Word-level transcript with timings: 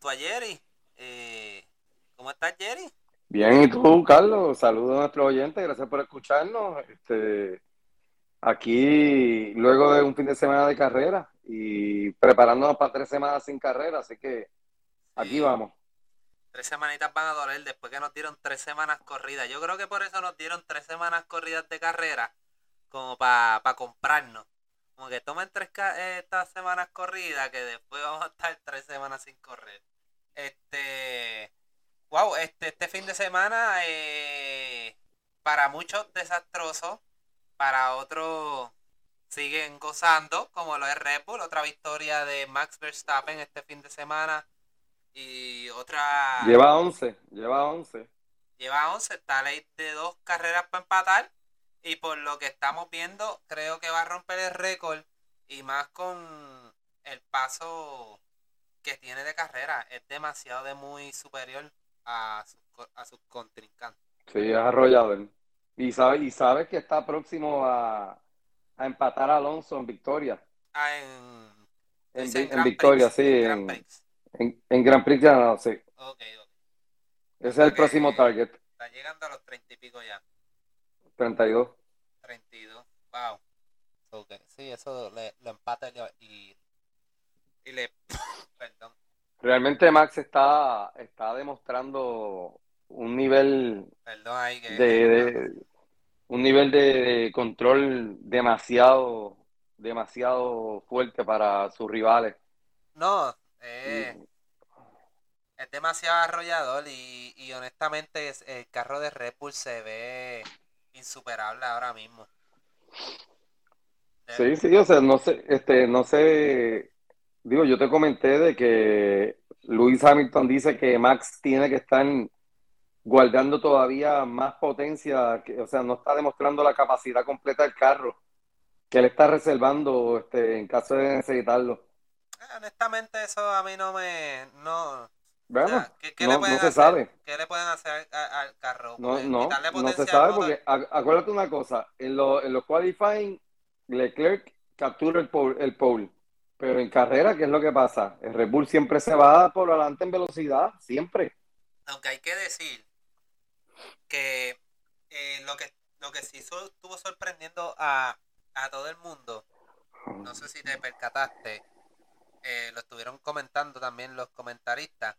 junto 0.00 0.08
a 0.08 0.16
Jerry. 0.16 0.58
Eh, 0.96 1.62
¿Cómo 2.16 2.30
estás, 2.30 2.54
Jerry? 2.58 2.90
Bien, 3.28 3.62
¿y 3.62 3.68
tú, 3.68 4.02
Carlos? 4.02 4.58
Saludos 4.58 4.96
a 4.96 5.00
nuestros 5.00 5.26
oyentes, 5.26 5.62
gracias 5.62 5.88
por 5.88 6.00
escucharnos. 6.00 6.78
Este, 6.88 7.60
aquí, 8.40 9.52
luego 9.54 9.92
de 9.92 10.02
un 10.02 10.14
fin 10.16 10.26
de 10.26 10.34
semana 10.34 10.66
de 10.66 10.76
carrera 10.76 11.30
y 11.44 12.12
preparándonos 12.12 12.76
para 12.78 12.92
tres 12.92 13.08
semanas 13.10 13.44
sin 13.44 13.58
carrera, 13.58 13.98
así 13.98 14.16
que 14.16 14.48
aquí 15.16 15.32
Sí. 15.32 15.40
vamos. 15.40 15.72
Tres 16.50 16.66
semanitas 16.66 17.12
van 17.12 17.28
a 17.28 17.34
doler 17.34 17.62
después 17.62 17.92
que 17.92 18.00
nos 18.00 18.12
dieron 18.14 18.36
tres 18.42 18.60
semanas 18.60 18.98
corridas. 19.04 19.48
Yo 19.50 19.60
creo 19.60 19.76
que 19.76 19.86
por 19.86 20.02
eso 20.02 20.20
nos 20.20 20.36
dieron 20.36 20.64
tres 20.66 20.84
semanas 20.84 21.24
corridas 21.26 21.68
de 21.68 21.78
carrera, 21.78 22.34
como 22.88 23.16
para 23.18 23.62
comprarnos. 23.76 24.46
Como 24.96 25.08
que 25.08 25.20
tomen 25.20 25.48
tres 25.52 25.70
eh, 25.78 26.18
estas 26.18 26.48
semanas 26.50 26.88
corridas, 26.92 27.50
que 27.50 27.60
después 27.60 28.02
vamos 28.02 28.24
a 28.24 28.26
estar 28.28 28.58
tres 28.64 28.84
semanas 28.84 29.22
sin 29.22 29.36
correr. 29.36 29.80
Este, 30.34 31.52
wow, 32.10 32.36
este, 32.36 32.68
este 32.68 32.88
fin 32.88 33.06
de 33.06 33.14
semana, 33.14 33.80
eh, 33.86 34.96
para 35.42 35.68
muchos 35.68 36.12
desastroso, 36.12 37.02
para 37.56 37.96
otros 37.96 38.70
siguen 39.30 39.78
gozando, 39.78 40.50
como 40.52 40.76
lo 40.76 40.86
es 40.86 40.96
Red 40.96 41.22
Bull, 41.24 41.40
otra 41.40 41.62
victoria 41.62 42.24
de 42.24 42.46
Max 42.48 42.78
Verstappen 42.78 43.38
este 43.38 43.62
fin 43.62 43.80
de 43.80 43.90
semana. 43.90 44.46
Y 45.12 45.68
otra 45.70 46.42
Lleva 46.46 46.76
11, 46.76 47.16
lleva 47.30 47.64
11. 47.64 48.08
lleva 48.58 48.94
11, 48.94 49.14
está 49.14 49.42
ley 49.42 49.66
de 49.76 49.92
dos 49.92 50.16
carreras 50.24 50.64
para 50.70 50.82
empatar. 50.82 51.32
Y 51.82 51.96
por 51.96 52.18
lo 52.18 52.38
que 52.38 52.46
estamos 52.46 52.90
viendo, 52.90 53.40
creo 53.46 53.80
que 53.80 53.90
va 53.90 54.02
a 54.02 54.04
romper 54.04 54.38
el 54.38 54.50
récord. 54.50 55.02
Y 55.48 55.62
más 55.62 55.88
con 55.88 56.72
el 57.04 57.20
paso 57.22 58.20
que 58.82 58.96
tiene 58.98 59.24
de 59.24 59.34
carrera. 59.34 59.82
Es 59.90 60.06
demasiado 60.08 60.64
de 60.64 60.74
muy 60.74 61.12
superior 61.12 61.72
a 62.04 62.44
sus, 62.46 62.88
a 62.94 63.04
sus 63.04 63.20
contrincantes. 63.28 64.02
Sí, 64.32 64.38
es 64.50 64.56
arrollador. 64.56 65.28
Y 65.76 65.92
sabes 65.92 66.22
y 66.22 66.30
sabes 66.30 66.68
que 66.68 66.76
está 66.78 67.04
próximo 67.06 67.64
a, 67.66 68.12
a 68.76 68.86
empatar 68.86 69.30
a 69.30 69.36
Alonso 69.38 69.78
en 69.78 69.86
victoria. 69.86 70.42
Ah, 70.74 70.96
en, 70.96 71.68
En, 72.14 72.36
en 72.36 72.48
Grand 72.48 72.64
victoria, 72.64 73.08
Prix, 73.08 73.14
sí. 73.14 73.22
en 73.26 73.40
Grand 73.40 73.60
En, 73.60 73.66
Prix. 73.66 74.04
en, 74.34 74.62
en 74.68 74.84
Grand 74.84 75.04
Prix 75.04 75.22
ya 75.22 75.34
no, 75.36 75.58
sí. 75.58 75.70
Ok, 75.96 76.22
ok. 76.42 76.50
Ese 77.40 77.48
es 77.50 77.58
el 77.68 77.74
próximo 77.74 78.14
target, 78.14 78.50
Está 78.72 78.88
llegando 78.88 79.26
a 79.26 79.28
los 79.28 79.44
30 79.44 79.74
y 79.74 79.76
pico 79.76 80.02
ya. 80.02 80.20
32. 81.16 81.68
32. 82.22 82.84
Wow. 83.12 83.40
Que 84.26 84.40
sí, 84.48 84.70
eso 84.72 85.10
le, 85.10 85.34
lo 85.40 85.50
empata 85.50 85.92
y, 86.18 86.56
y, 87.70 87.72
y 87.72 87.74
le... 87.74 87.90
Perdón. 88.58 88.92
Realmente 89.42 89.90
Max 89.90 90.18
está, 90.18 90.92
está 90.96 91.34
demostrando 91.34 92.60
un 92.88 93.16
nivel 93.16 93.86
Perdón 94.04 94.36
ahí 94.36 94.60
que... 94.60 94.76
de, 94.76 95.08
de- 95.08 95.52
un 96.28 96.42
nivel 96.42 96.70
de, 96.70 97.30
control 97.34 98.16
demasiado, 98.20 99.36
demasiado 99.78 100.82
fuerte 100.88 101.24
para 101.24 101.70
sus 101.72 101.90
rivales. 101.90 102.36
No, 102.94 103.34
eh, 103.60 104.14
es 105.56 105.70
demasiado 105.70 106.16
arrollador 106.18 106.88
y, 106.88 107.32
y 107.36 107.52
honestamente 107.52 108.28
es- 108.28 108.42
el 108.46 108.68
carro 108.70 109.00
de 109.00 109.10
Red 109.10 109.34
Bull 109.38 109.52
se 109.52 109.82
ve 109.82 110.42
insuperable 110.92 111.64
ahora 111.66 111.92
mismo. 111.94 112.26
Sí, 114.28 114.56
sí, 114.56 114.76
o 114.76 114.84
sea, 114.84 115.00
no 115.00 115.18
sé, 115.18 115.44
este, 115.48 115.86
no 115.88 116.04
sé, 116.04 116.92
digo, 117.42 117.64
yo 117.64 117.78
te 117.78 117.88
comenté 117.88 118.38
de 118.38 118.56
que 118.56 119.40
Lewis 119.62 120.02
Hamilton 120.04 120.48
dice 120.48 120.76
que 120.78 120.98
Max 120.98 121.40
tiene 121.42 121.68
que 121.68 121.76
estar 121.76 122.04
guardando 123.04 123.60
todavía 123.60 124.24
más 124.24 124.54
potencia, 124.54 125.42
que, 125.44 125.60
o 125.60 125.66
sea, 125.66 125.82
no 125.82 125.94
está 125.94 126.14
demostrando 126.14 126.62
la 126.62 126.74
capacidad 126.74 127.24
completa 127.24 127.62
del 127.62 127.74
carro, 127.74 128.16
que 128.88 128.98
él 128.98 129.06
está 129.06 129.26
reservando, 129.26 130.18
este, 130.18 130.58
en 130.58 130.66
caso 130.68 130.94
de 130.96 131.16
necesitarlo. 131.16 131.84
Eh, 132.40 132.44
honestamente 132.56 133.22
eso 133.24 133.40
a 133.50 133.62
mí 133.62 133.76
no 133.76 133.92
me... 133.92 134.46
No, 134.62 135.04
o 135.04 135.08
Bueno, 135.48 135.68
sea, 135.68 135.92
¿qué, 136.00 136.14
qué 136.14 136.26
no, 136.26 136.32
le 136.32 136.38
no 136.38 136.46
se 136.46 136.54
hacer? 136.56 136.72
sabe. 136.72 137.10
¿Qué 137.24 137.36
le 137.36 137.46
pueden 137.46 137.66
hacer 137.68 138.08
a- 138.12 138.40
al 138.40 138.56
carro? 138.58 138.96
No, 138.98 139.12
Pues, 139.12 139.24
no, 139.24 139.48
no 139.48 139.88
se 139.92 140.06
sabe 140.06 140.32
porque 140.34 140.64
ac- 140.64 140.88
acuérdate 140.90 141.30
una 141.30 141.48
cosa, 141.50 141.86
en, 141.98 142.16
lo- 142.16 142.42
en 142.42 142.52
los 142.52 142.64
qualifying 142.64 143.40
Leclerc 143.88 144.52
captura 144.76 145.20
el 145.20 145.28
pole, 145.28 145.56
el 145.62 145.76
pole, 145.76 146.10
pero 146.60 146.78
en 146.78 146.90
carrera, 146.90 147.34
¿qué 147.34 147.44
es 147.44 147.48
lo 147.48 147.58
que 147.58 147.72
pasa? 147.72 148.18
El 148.20 148.34
Red 148.34 148.50
Bull 148.50 148.68
siempre 148.68 149.00
se 149.00 149.14
va 149.14 149.50
por 149.50 149.70
adelante 149.70 150.04
en 150.04 150.10
velocidad, 150.10 150.74
siempre. 150.78 151.34
Aunque 151.86 152.10
hay 152.10 152.18
que 152.18 152.36
decir 152.36 152.86
que 154.06 154.60
eh, 155.08 155.40
lo 155.46 155.56
que 155.56 155.72
lo 156.00 156.12
que 156.12 156.22
sí 156.22 156.38
estuvo 156.38 156.96
sorprendiendo 156.98 157.74
a, 157.78 158.18
a 158.54 158.70
todo 158.70 158.88
el 158.88 158.96
mundo, 158.98 159.44
no 160.06 160.34
sé 160.34 160.48
si 160.48 160.62
te 160.62 160.76
percataste, 160.78 161.62
eh, 162.42 162.70
lo 162.72 162.80
estuvieron 162.80 163.18
comentando 163.18 163.80
también 163.80 164.16
los 164.16 164.28
comentaristas, 164.30 165.16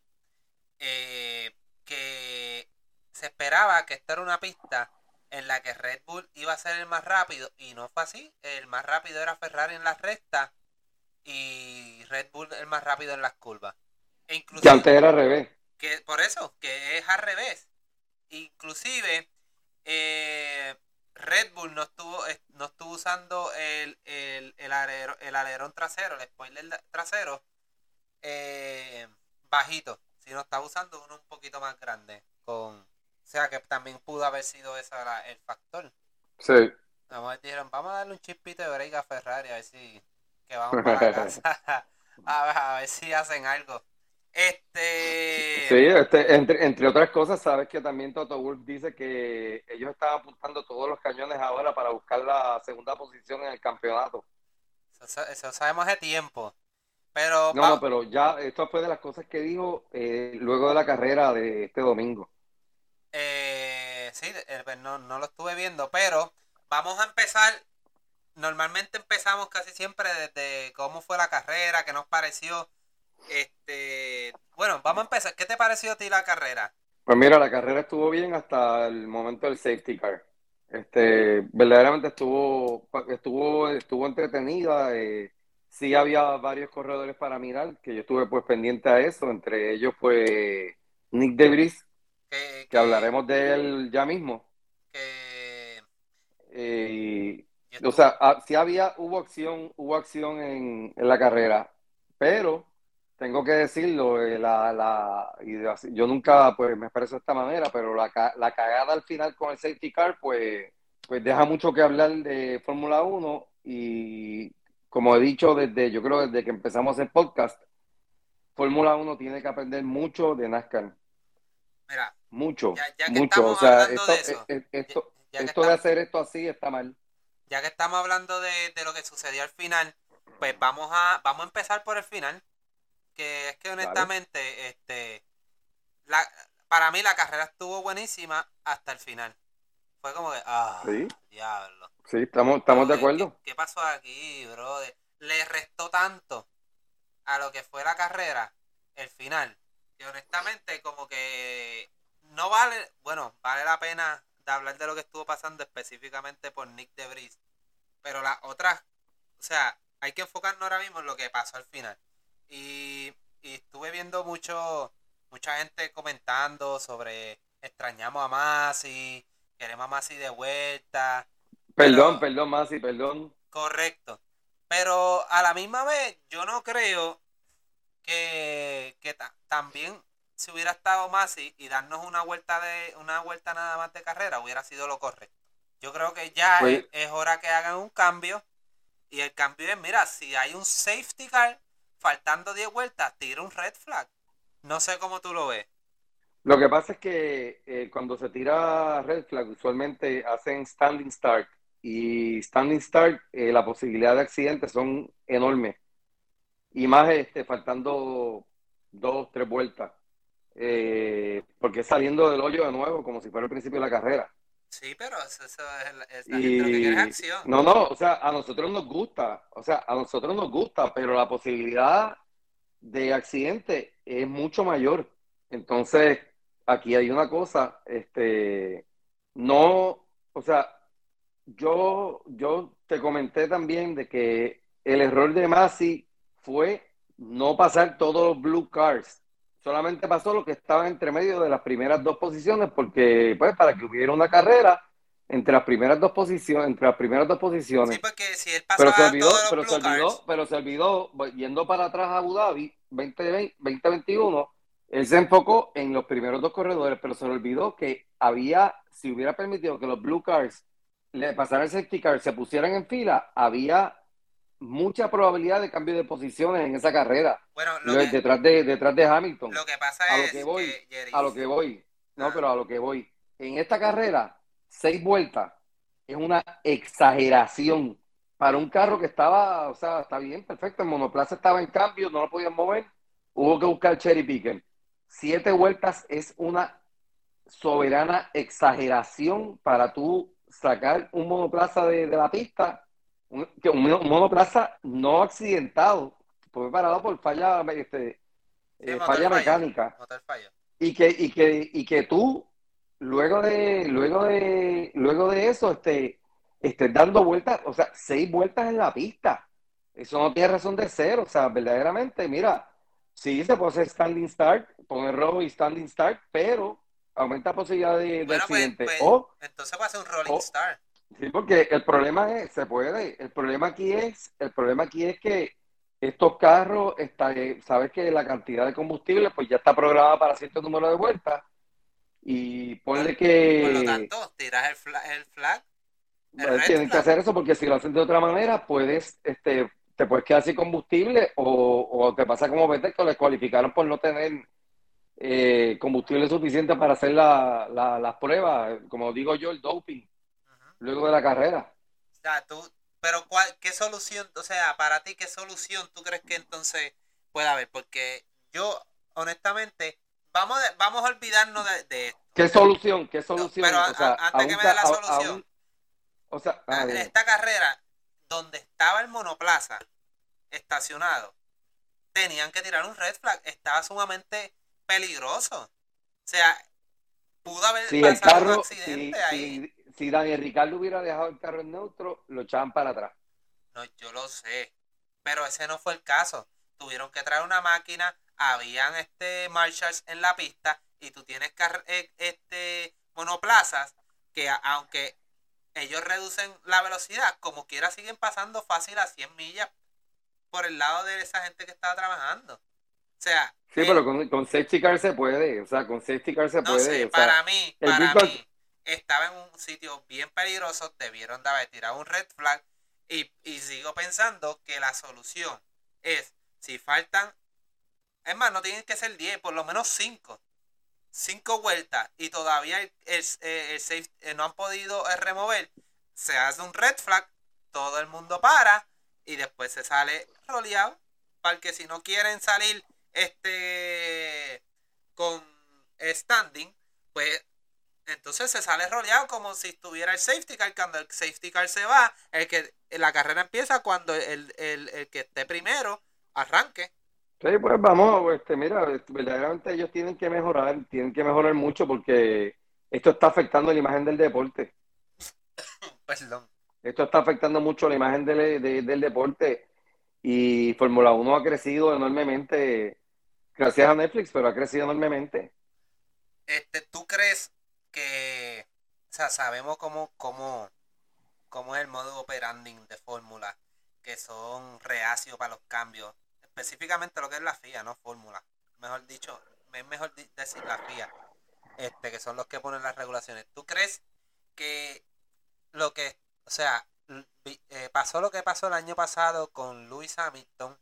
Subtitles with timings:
[0.80, 2.68] eh, que
[3.14, 4.92] se esperaba que esta era una pista
[5.30, 8.34] en la que Red Bull iba a ser el más rápido y no fue así,
[8.42, 10.52] el más rápido era Ferrari en las rectas
[11.24, 13.76] y Red Bull el más rápido en las curvas.
[14.28, 15.50] E Que inclusive, antes era al revés.
[15.78, 17.70] que por eso, que es al revés.
[18.30, 19.30] Inclusive,
[19.86, 20.76] eh,
[21.16, 26.16] Red Bull no estuvo, eh, no estuvo usando el, el, el, alero- el alerón trasero,
[26.20, 27.44] el spoiler trasero,
[28.22, 29.08] eh,
[29.50, 32.24] bajito, sino estaba usando uno un poquito más grande.
[32.46, 32.86] Con, o
[33.32, 34.96] sea que también pudo haber sido ese
[35.28, 35.92] el factor.
[36.40, 36.72] Sí.
[37.10, 39.64] A lo mejor dijeron, vamos a darle un chispito de break a Ferrari, a ver
[39.64, 40.02] si,
[40.52, 41.42] que vamos para casa,
[42.26, 43.84] a ver, a ver si hacen algo.
[44.34, 45.66] Este...
[45.68, 50.20] Sí, este, entre, entre otras cosas, sabes que también Toto Wolff dice que ellos están
[50.20, 54.26] apuntando todos los cañones ahora para buscar la segunda posición en el campeonato.
[55.02, 56.56] Eso, eso sabemos de tiempo.
[57.14, 60.76] Pero, No, no, pero ya esto fue de las cosas que dijo eh, luego de
[60.76, 62.30] la carrera de este domingo.
[63.12, 64.32] eh, sí,
[64.80, 66.34] no, no lo estuve viendo, pero
[66.70, 67.54] vamos a empezar.
[68.36, 72.70] Normalmente empezamos casi siempre desde cómo fue la carrera, qué nos pareció.
[73.30, 75.36] Este, bueno, vamos a empezar.
[75.36, 76.74] ¿Qué te pareció a ti la carrera?
[77.04, 80.24] Pues mira, la carrera estuvo bien hasta el momento del safety car.
[80.70, 84.96] Este, verdaderamente estuvo, estuvo, estuvo entretenida.
[84.96, 85.34] eh,
[85.70, 89.30] sí había varios corredores para mirar, que yo estuve pues pendiente a eso.
[89.30, 90.76] Entre ellos pues
[91.12, 91.86] Nick Debris,
[92.30, 94.50] Que, que hablaremos de él ya mismo.
[94.94, 95.82] que
[96.52, 97.46] Eh,
[97.84, 101.72] o sea, ah, sí había, hubo acción, hubo acción en, en la carrera,
[102.18, 102.66] pero
[103.18, 105.54] tengo que decirlo, eh, la, la, y
[105.94, 109.52] yo nunca pues me expreso de esta manera, pero la, la cagada al final con
[109.52, 110.72] el safety car, pues,
[111.08, 114.52] pues deja mucho que hablar de Fórmula 1 y
[114.90, 117.62] como he dicho desde, yo creo desde que empezamos el podcast,
[118.56, 120.94] Fórmula 1 tiene que aprender mucho de NASCAR,
[121.90, 125.62] Mira, mucho, Ya- ya que mucho, o sea, esto, de eso, esto, ya que esto
[125.62, 126.96] de estamos- hacer esto así está mal.
[127.52, 129.94] Ya que estamos hablando de, lo que sucedió al final,
[130.40, 132.42] pues vamos a, vamos a empezar por el final.
[133.14, 135.22] Que es que honestamente, este
[136.06, 136.26] la,
[136.70, 139.36] para mí la carrera estuvo buenísima hasta el final.
[140.00, 140.82] Fue como que, ah,
[141.30, 141.92] diablo.
[142.06, 143.38] Sí, estamos, estamos de acuerdo.
[143.44, 144.80] ¿qué, pasó aquí, bro?
[145.20, 146.48] Le restó tanto
[147.26, 148.54] a lo que fue la carrera,
[148.96, 149.58] el final,
[149.98, 155.02] que honestamente como que no vale, bueno, vale la pena de hablar de lo que
[155.02, 157.40] estuvo pasando específicamente por Nick DeVries,
[158.02, 161.66] pero las otras, o sea, hay que enfocarnos ahora mismo en lo que pasó al
[161.66, 161.98] final.
[162.50, 164.92] Y, y estuve viendo mucho,
[165.30, 169.26] mucha gente comentando sobre extrañamos a Masi,
[169.58, 171.28] queremos a Masi de vuelta.
[171.76, 173.34] Perdón, perdón, Masi, perdón.
[173.50, 174.20] Correcto.
[174.68, 177.22] Pero a la misma vez, yo no creo
[178.04, 179.16] que, que
[179.48, 180.02] también
[180.42, 184.40] si hubiera estado Masi y darnos una vuelta de una vuelta nada más de carrera
[184.40, 185.36] hubiera sido lo correcto.
[185.82, 188.42] Yo creo que ya pues es, hora que hagan un cambio
[189.12, 191.60] y el cambio es, mira, si hay un safety car
[192.00, 194.08] faltando 10 vueltas, tira un red flag.
[194.64, 195.68] No sé cómo tú lo ves.
[196.44, 201.48] Lo que pasa es que eh, cuando se tira red flag, usualmente hacen standing start
[201.84, 205.76] y standing start, eh, la posibilidad de accidentes son enormes.
[206.74, 208.48] Y más este, faltando
[208.92, 209.92] dos, tres vueltas.
[210.56, 214.32] Eh, porque saliendo del hoyo de nuevo, como si fuera el principio de la carrera.
[214.70, 217.42] Sí, pero eso, es, lo que quiere acción.
[217.46, 221.14] No, no, o sea, a nosotros nos gusta, o sea, a nosotros nos gusta, pero
[221.14, 222.18] la posibilidad
[222.80, 225.10] de accidente es mucho mayor.
[225.50, 226.20] Entonces,
[226.66, 228.86] aquí hay una cosa, este,
[229.34, 230.74] no, o sea,
[231.46, 236.08] yo, yo te comenté también de que el error de Masi
[236.42, 236.82] fue
[237.18, 239.22] no pasar todos los blue cars.
[239.64, 243.76] Solamente pasó lo que estaba entre medio de las primeras dos posiciones, porque, pues, para
[243.76, 244.82] que hubiera una carrera
[245.28, 247.96] entre las primeras dos posiciones, entre las primeras dos posiciones.
[247.96, 251.86] Sí, porque si él pero se olvidó, pero se olvidó, pero se olvidó, yendo para
[251.86, 254.50] atrás a Abu Dhabi 2020, 2021,
[254.90, 259.12] él se enfocó en los primeros dos corredores, pero se le olvidó que había, si
[259.12, 260.66] hubiera permitido que los blue cars
[261.14, 264.01] le pasaran el safety car, se pusieran en fila, había
[264.62, 267.40] mucha probabilidad de cambio de posiciones en esa carrera.
[267.54, 267.74] Bueno,
[268.12, 269.54] detrás de detrás de Hamilton.
[269.54, 270.74] Lo que pasa a es lo que voy,
[271.12, 271.86] a lo que voy.
[272.16, 272.32] No, ah.
[272.34, 273.12] pero a lo que voy.
[273.38, 275.52] En esta carrera, seis vueltas
[276.08, 278.00] es una exageración
[278.38, 282.10] para un carro que estaba, o sea, está bien, perfecto, el monoplaza estaba en cambio,
[282.10, 282.86] no lo podían mover,
[283.34, 284.64] hubo que buscar cherry picking
[285.12, 286.82] siete vueltas es una
[287.46, 292.88] soberana exageración para tú sacar un monoplaza de, la pista,
[293.32, 293.48] un,
[294.08, 296.18] monoplaza no accidentado,
[296.52, 298.20] fue parado por falla, este,
[298.80, 299.98] eh, falla mecánica.
[300.80, 302.48] Y que, y que, y que tú,
[303.00, 306.20] luego de, luego de, luego de eso, este,
[306.60, 309.48] estés dando vueltas, o sea, seis vueltas en la pista.
[309.94, 312.68] Eso no tiene razón de ser, o sea, verdaderamente, mira,
[313.14, 316.80] Sí, se puede hacer standing start, poner robo y standing start, pero
[317.14, 318.86] aumenta la posibilidad de, pues, accidente.
[318.86, 320.80] Pues, o, entonces va a ser un rolling start.
[321.20, 325.20] Sí, porque el problema es, se puede, el problema aquí es, el problema aquí es
[325.20, 325.52] que
[326.00, 330.36] estos carros, está, eh, sabes que la cantidad de combustible pues ya está programada para
[330.36, 331.44] cierto número de vueltas
[332.24, 333.62] y ponle que...
[333.64, 335.06] Por lo tanto, tiras el flag.
[335.16, 335.64] El flag
[336.34, 340.08] pues, tienen que hacer eso porque si lo hacen de otra manera, puedes este, te
[340.08, 344.00] puedes quedar sin combustible o, o te pasa como Vettel que les cualificaron por no
[344.00, 344.48] tener
[345.18, 350.02] eh, combustible suficiente para hacer las pruebas, como digo yo, el doping,
[350.82, 351.74] luego de la carrera.
[352.12, 356.24] O sea, tú, pero ¿cuál, ¿qué solución, o sea, para ti, qué solución tú crees
[356.24, 356.94] que entonces
[357.32, 357.70] puede haber?
[357.70, 360.00] Porque yo, honestamente,
[360.34, 362.20] vamos, vamos a olvidarnos de, esto.
[362.34, 363.08] ¿Qué solución?
[363.08, 363.66] ¿Qué solución?
[363.66, 365.46] pero antes que me dé la solución,
[366.30, 367.82] o sea, ah, esta carrera
[368.30, 369.80] donde estaba el monoplaza
[370.50, 371.34] estacionado,
[372.14, 373.42] tenían que tirar un red flag.
[373.44, 374.54] Estaba sumamente
[374.86, 375.64] peligroso.
[375.64, 376.58] O sea,
[377.44, 379.74] pudo haber si pasado un accidente ahí.
[379.76, 383.12] Si, Daniel Ricardo hubiera dejado el carro en neutro, lo echaban para atrás.
[383.76, 384.74] No, yo lo sé.
[385.24, 386.48] Pero ese no fue el caso.
[386.78, 391.54] Tuvieron que traer una máquina, habían este marshals en la pista y tú tienes
[391.88, 393.96] eh, este monoplazas
[394.34, 395.16] que aunque
[395.76, 399.70] ellos reducen la velocidad, como quiera siguen pasando fácil a 100 millas
[400.50, 402.56] por el lado de esa gente que estaba trabajando.
[402.56, 403.54] O sea...
[403.74, 407.08] Sí, pero con, con safety car se puede, o sea, con safety car se puede.
[407.08, 408.48] para mí, para mí,
[408.86, 412.64] estaba en un sitio bien peligroso, debieron de haber tirado un red flag
[413.08, 415.62] y, sigo pensando que la solución
[416.04, 417.36] es, si faltan,
[418.24, 420.42] es más, no tienen que ser 10, por lo menos 5
[421.12, 423.80] cinco vueltas y todavía el, el, eh,
[424.22, 425.70] eh, no han podido eh, remover,
[426.14, 427.28] se hace un red flag
[427.72, 428.88] todo el mundo para
[429.26, 430.98] y después se sale roleado.
[431.42, 432.84] Porque si no quieren salir
[433.14, 434.62] este
[435.16, 435.44] con
[436.00, 436.74] standing,
[437.14, 437.44] pues
[438.08, 440.74] entonces se sale rodeado como si estuviera el safety car.
[440.76, 445.20] Cuando el safety car se va, el que la carrera empieza cuando el, el, que
[445.22, 446.02] esté primero
[446.34, 446.92] arranque.
[447.42, 452.56] Sí, pues vamos, este, mira, verdaderamente ellos tienen que mejorar, tienen que mejorar mucho porque
[452.90, 454.74] esto está afectando la imagen del deporte.
[456.06, 456.48] Perdón.
[456.84, 459.68] Esto está afectando mucho la imagen del, del deporte
[460.24, 462.98] y Fórmula 1 ha crecido enormemente
[463.56, 465.52] gracias a Netflix, pero ha crecido enormemente.
[466.46, 467.52] Este, ¿Tú crees
[467.92, 468.68] que,
[469.10, 470.70] o sea, sabemos cómo, cómo,
[471.50, 473.58] cómo es el modo operandi de fórmula,
[474.04, 478.44] que son reacios para los cambios, específicamente lo que es la FIA, no fórmula,
[478.80, 479.40] mejor dicho,
[479.74, 481.14] es mejor decir la FIA,
[481.78, 483.46] este, que son los que ponen las regulaciones.
[483.54, 484.02] ¿Tú crees
[484.56, 485.04] que
[485.72, 486.86] lo que, o sea,
[487.46, 490.78] eh, pasó lo que pasó el año pasado con Lewis Hamilton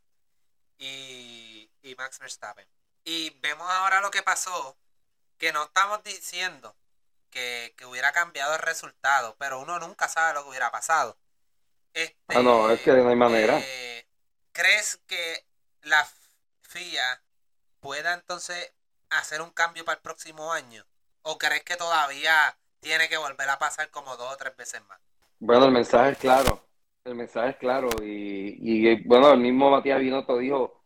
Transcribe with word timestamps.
y, 0.77 1.69
y 1.81 1.95
Max 1.95 2.19
Verstappen? 2.19 2.67
Y 3.03 3.31
vemos 3.41 3.69
ahora 3.69 4.01
lo 4.01 4.11
que 4.11 4.23
pasó, 4.23 4.77
que 5.37 5.53
no 5.53 5.63
estamos 5.63 6.03
diciendo 6.03 6.75
que, 7.29 7.73
hubiera 7.87 8.11
cambiado 8.11 8.53
el 8.53 8.61
resultado, 8.61 9.35
pero 9.39 9.59
uno 9.59 9.79
nunca 9.79 10.07
sabe 10.07 10.33
lo 10.33 10.43
que 10.43 10.49
hubiera 10.49 10.71
pasado. 10.71 11.17
Este, 11.93 12.15
ah, 12.37 12.41
no, 12.41 12.69
es 12.69 12.81
que 12.81 12.91
no 12.91 13.09
hay 13.09 13.15
manera. 13.15 13.59
Eh, 13.59 14.05
¿Crees 14.51 15.01
que 15.07 15.45
la 15.83 16.07
FIA 16.61 17.21
pueda 17.79 18.13
entonces 18.13 18.73
hacer 19.09 19.41
un 19.41 19.51
cambio 19.51 19.85
para 19.85 19.95
el 19.95 20.01
próximo 20.01 20.51
año? 20.51 20.85
¿O 21.23 21.37
crees 21.37 21.63
que 21.63 21.75
todavía 21.75 22.57
tiene 22.79 23.09
que 23.09 23.17
volver 23.17 23.49
a 23.49 23.59
pasar 23.59 23.89
como 23.89 24.15
dos 24.17 24.33
o 24.33 24.37
tres 24.37 24.55
veces 24.55 24.81
más? 24.87 24.99
Bueno, 25.39 25.65
el 25.65 25.71
mensaje 25.71 26.11
es 26.11 26.17
claro. 26.17 26.67
El 27.03 27.15
mensaje 27.15 27.51
es 27.51 27.57
claro. 27.57 27.89
Y, 28.01 28.57
y 28.59 29.03
bueno, 29.05 29.31
el 29.31 29.39
mismo 29.39 29.71
Matías 29.71 29.99
Binotto 29.99 30.37
dijo 30.37 30.83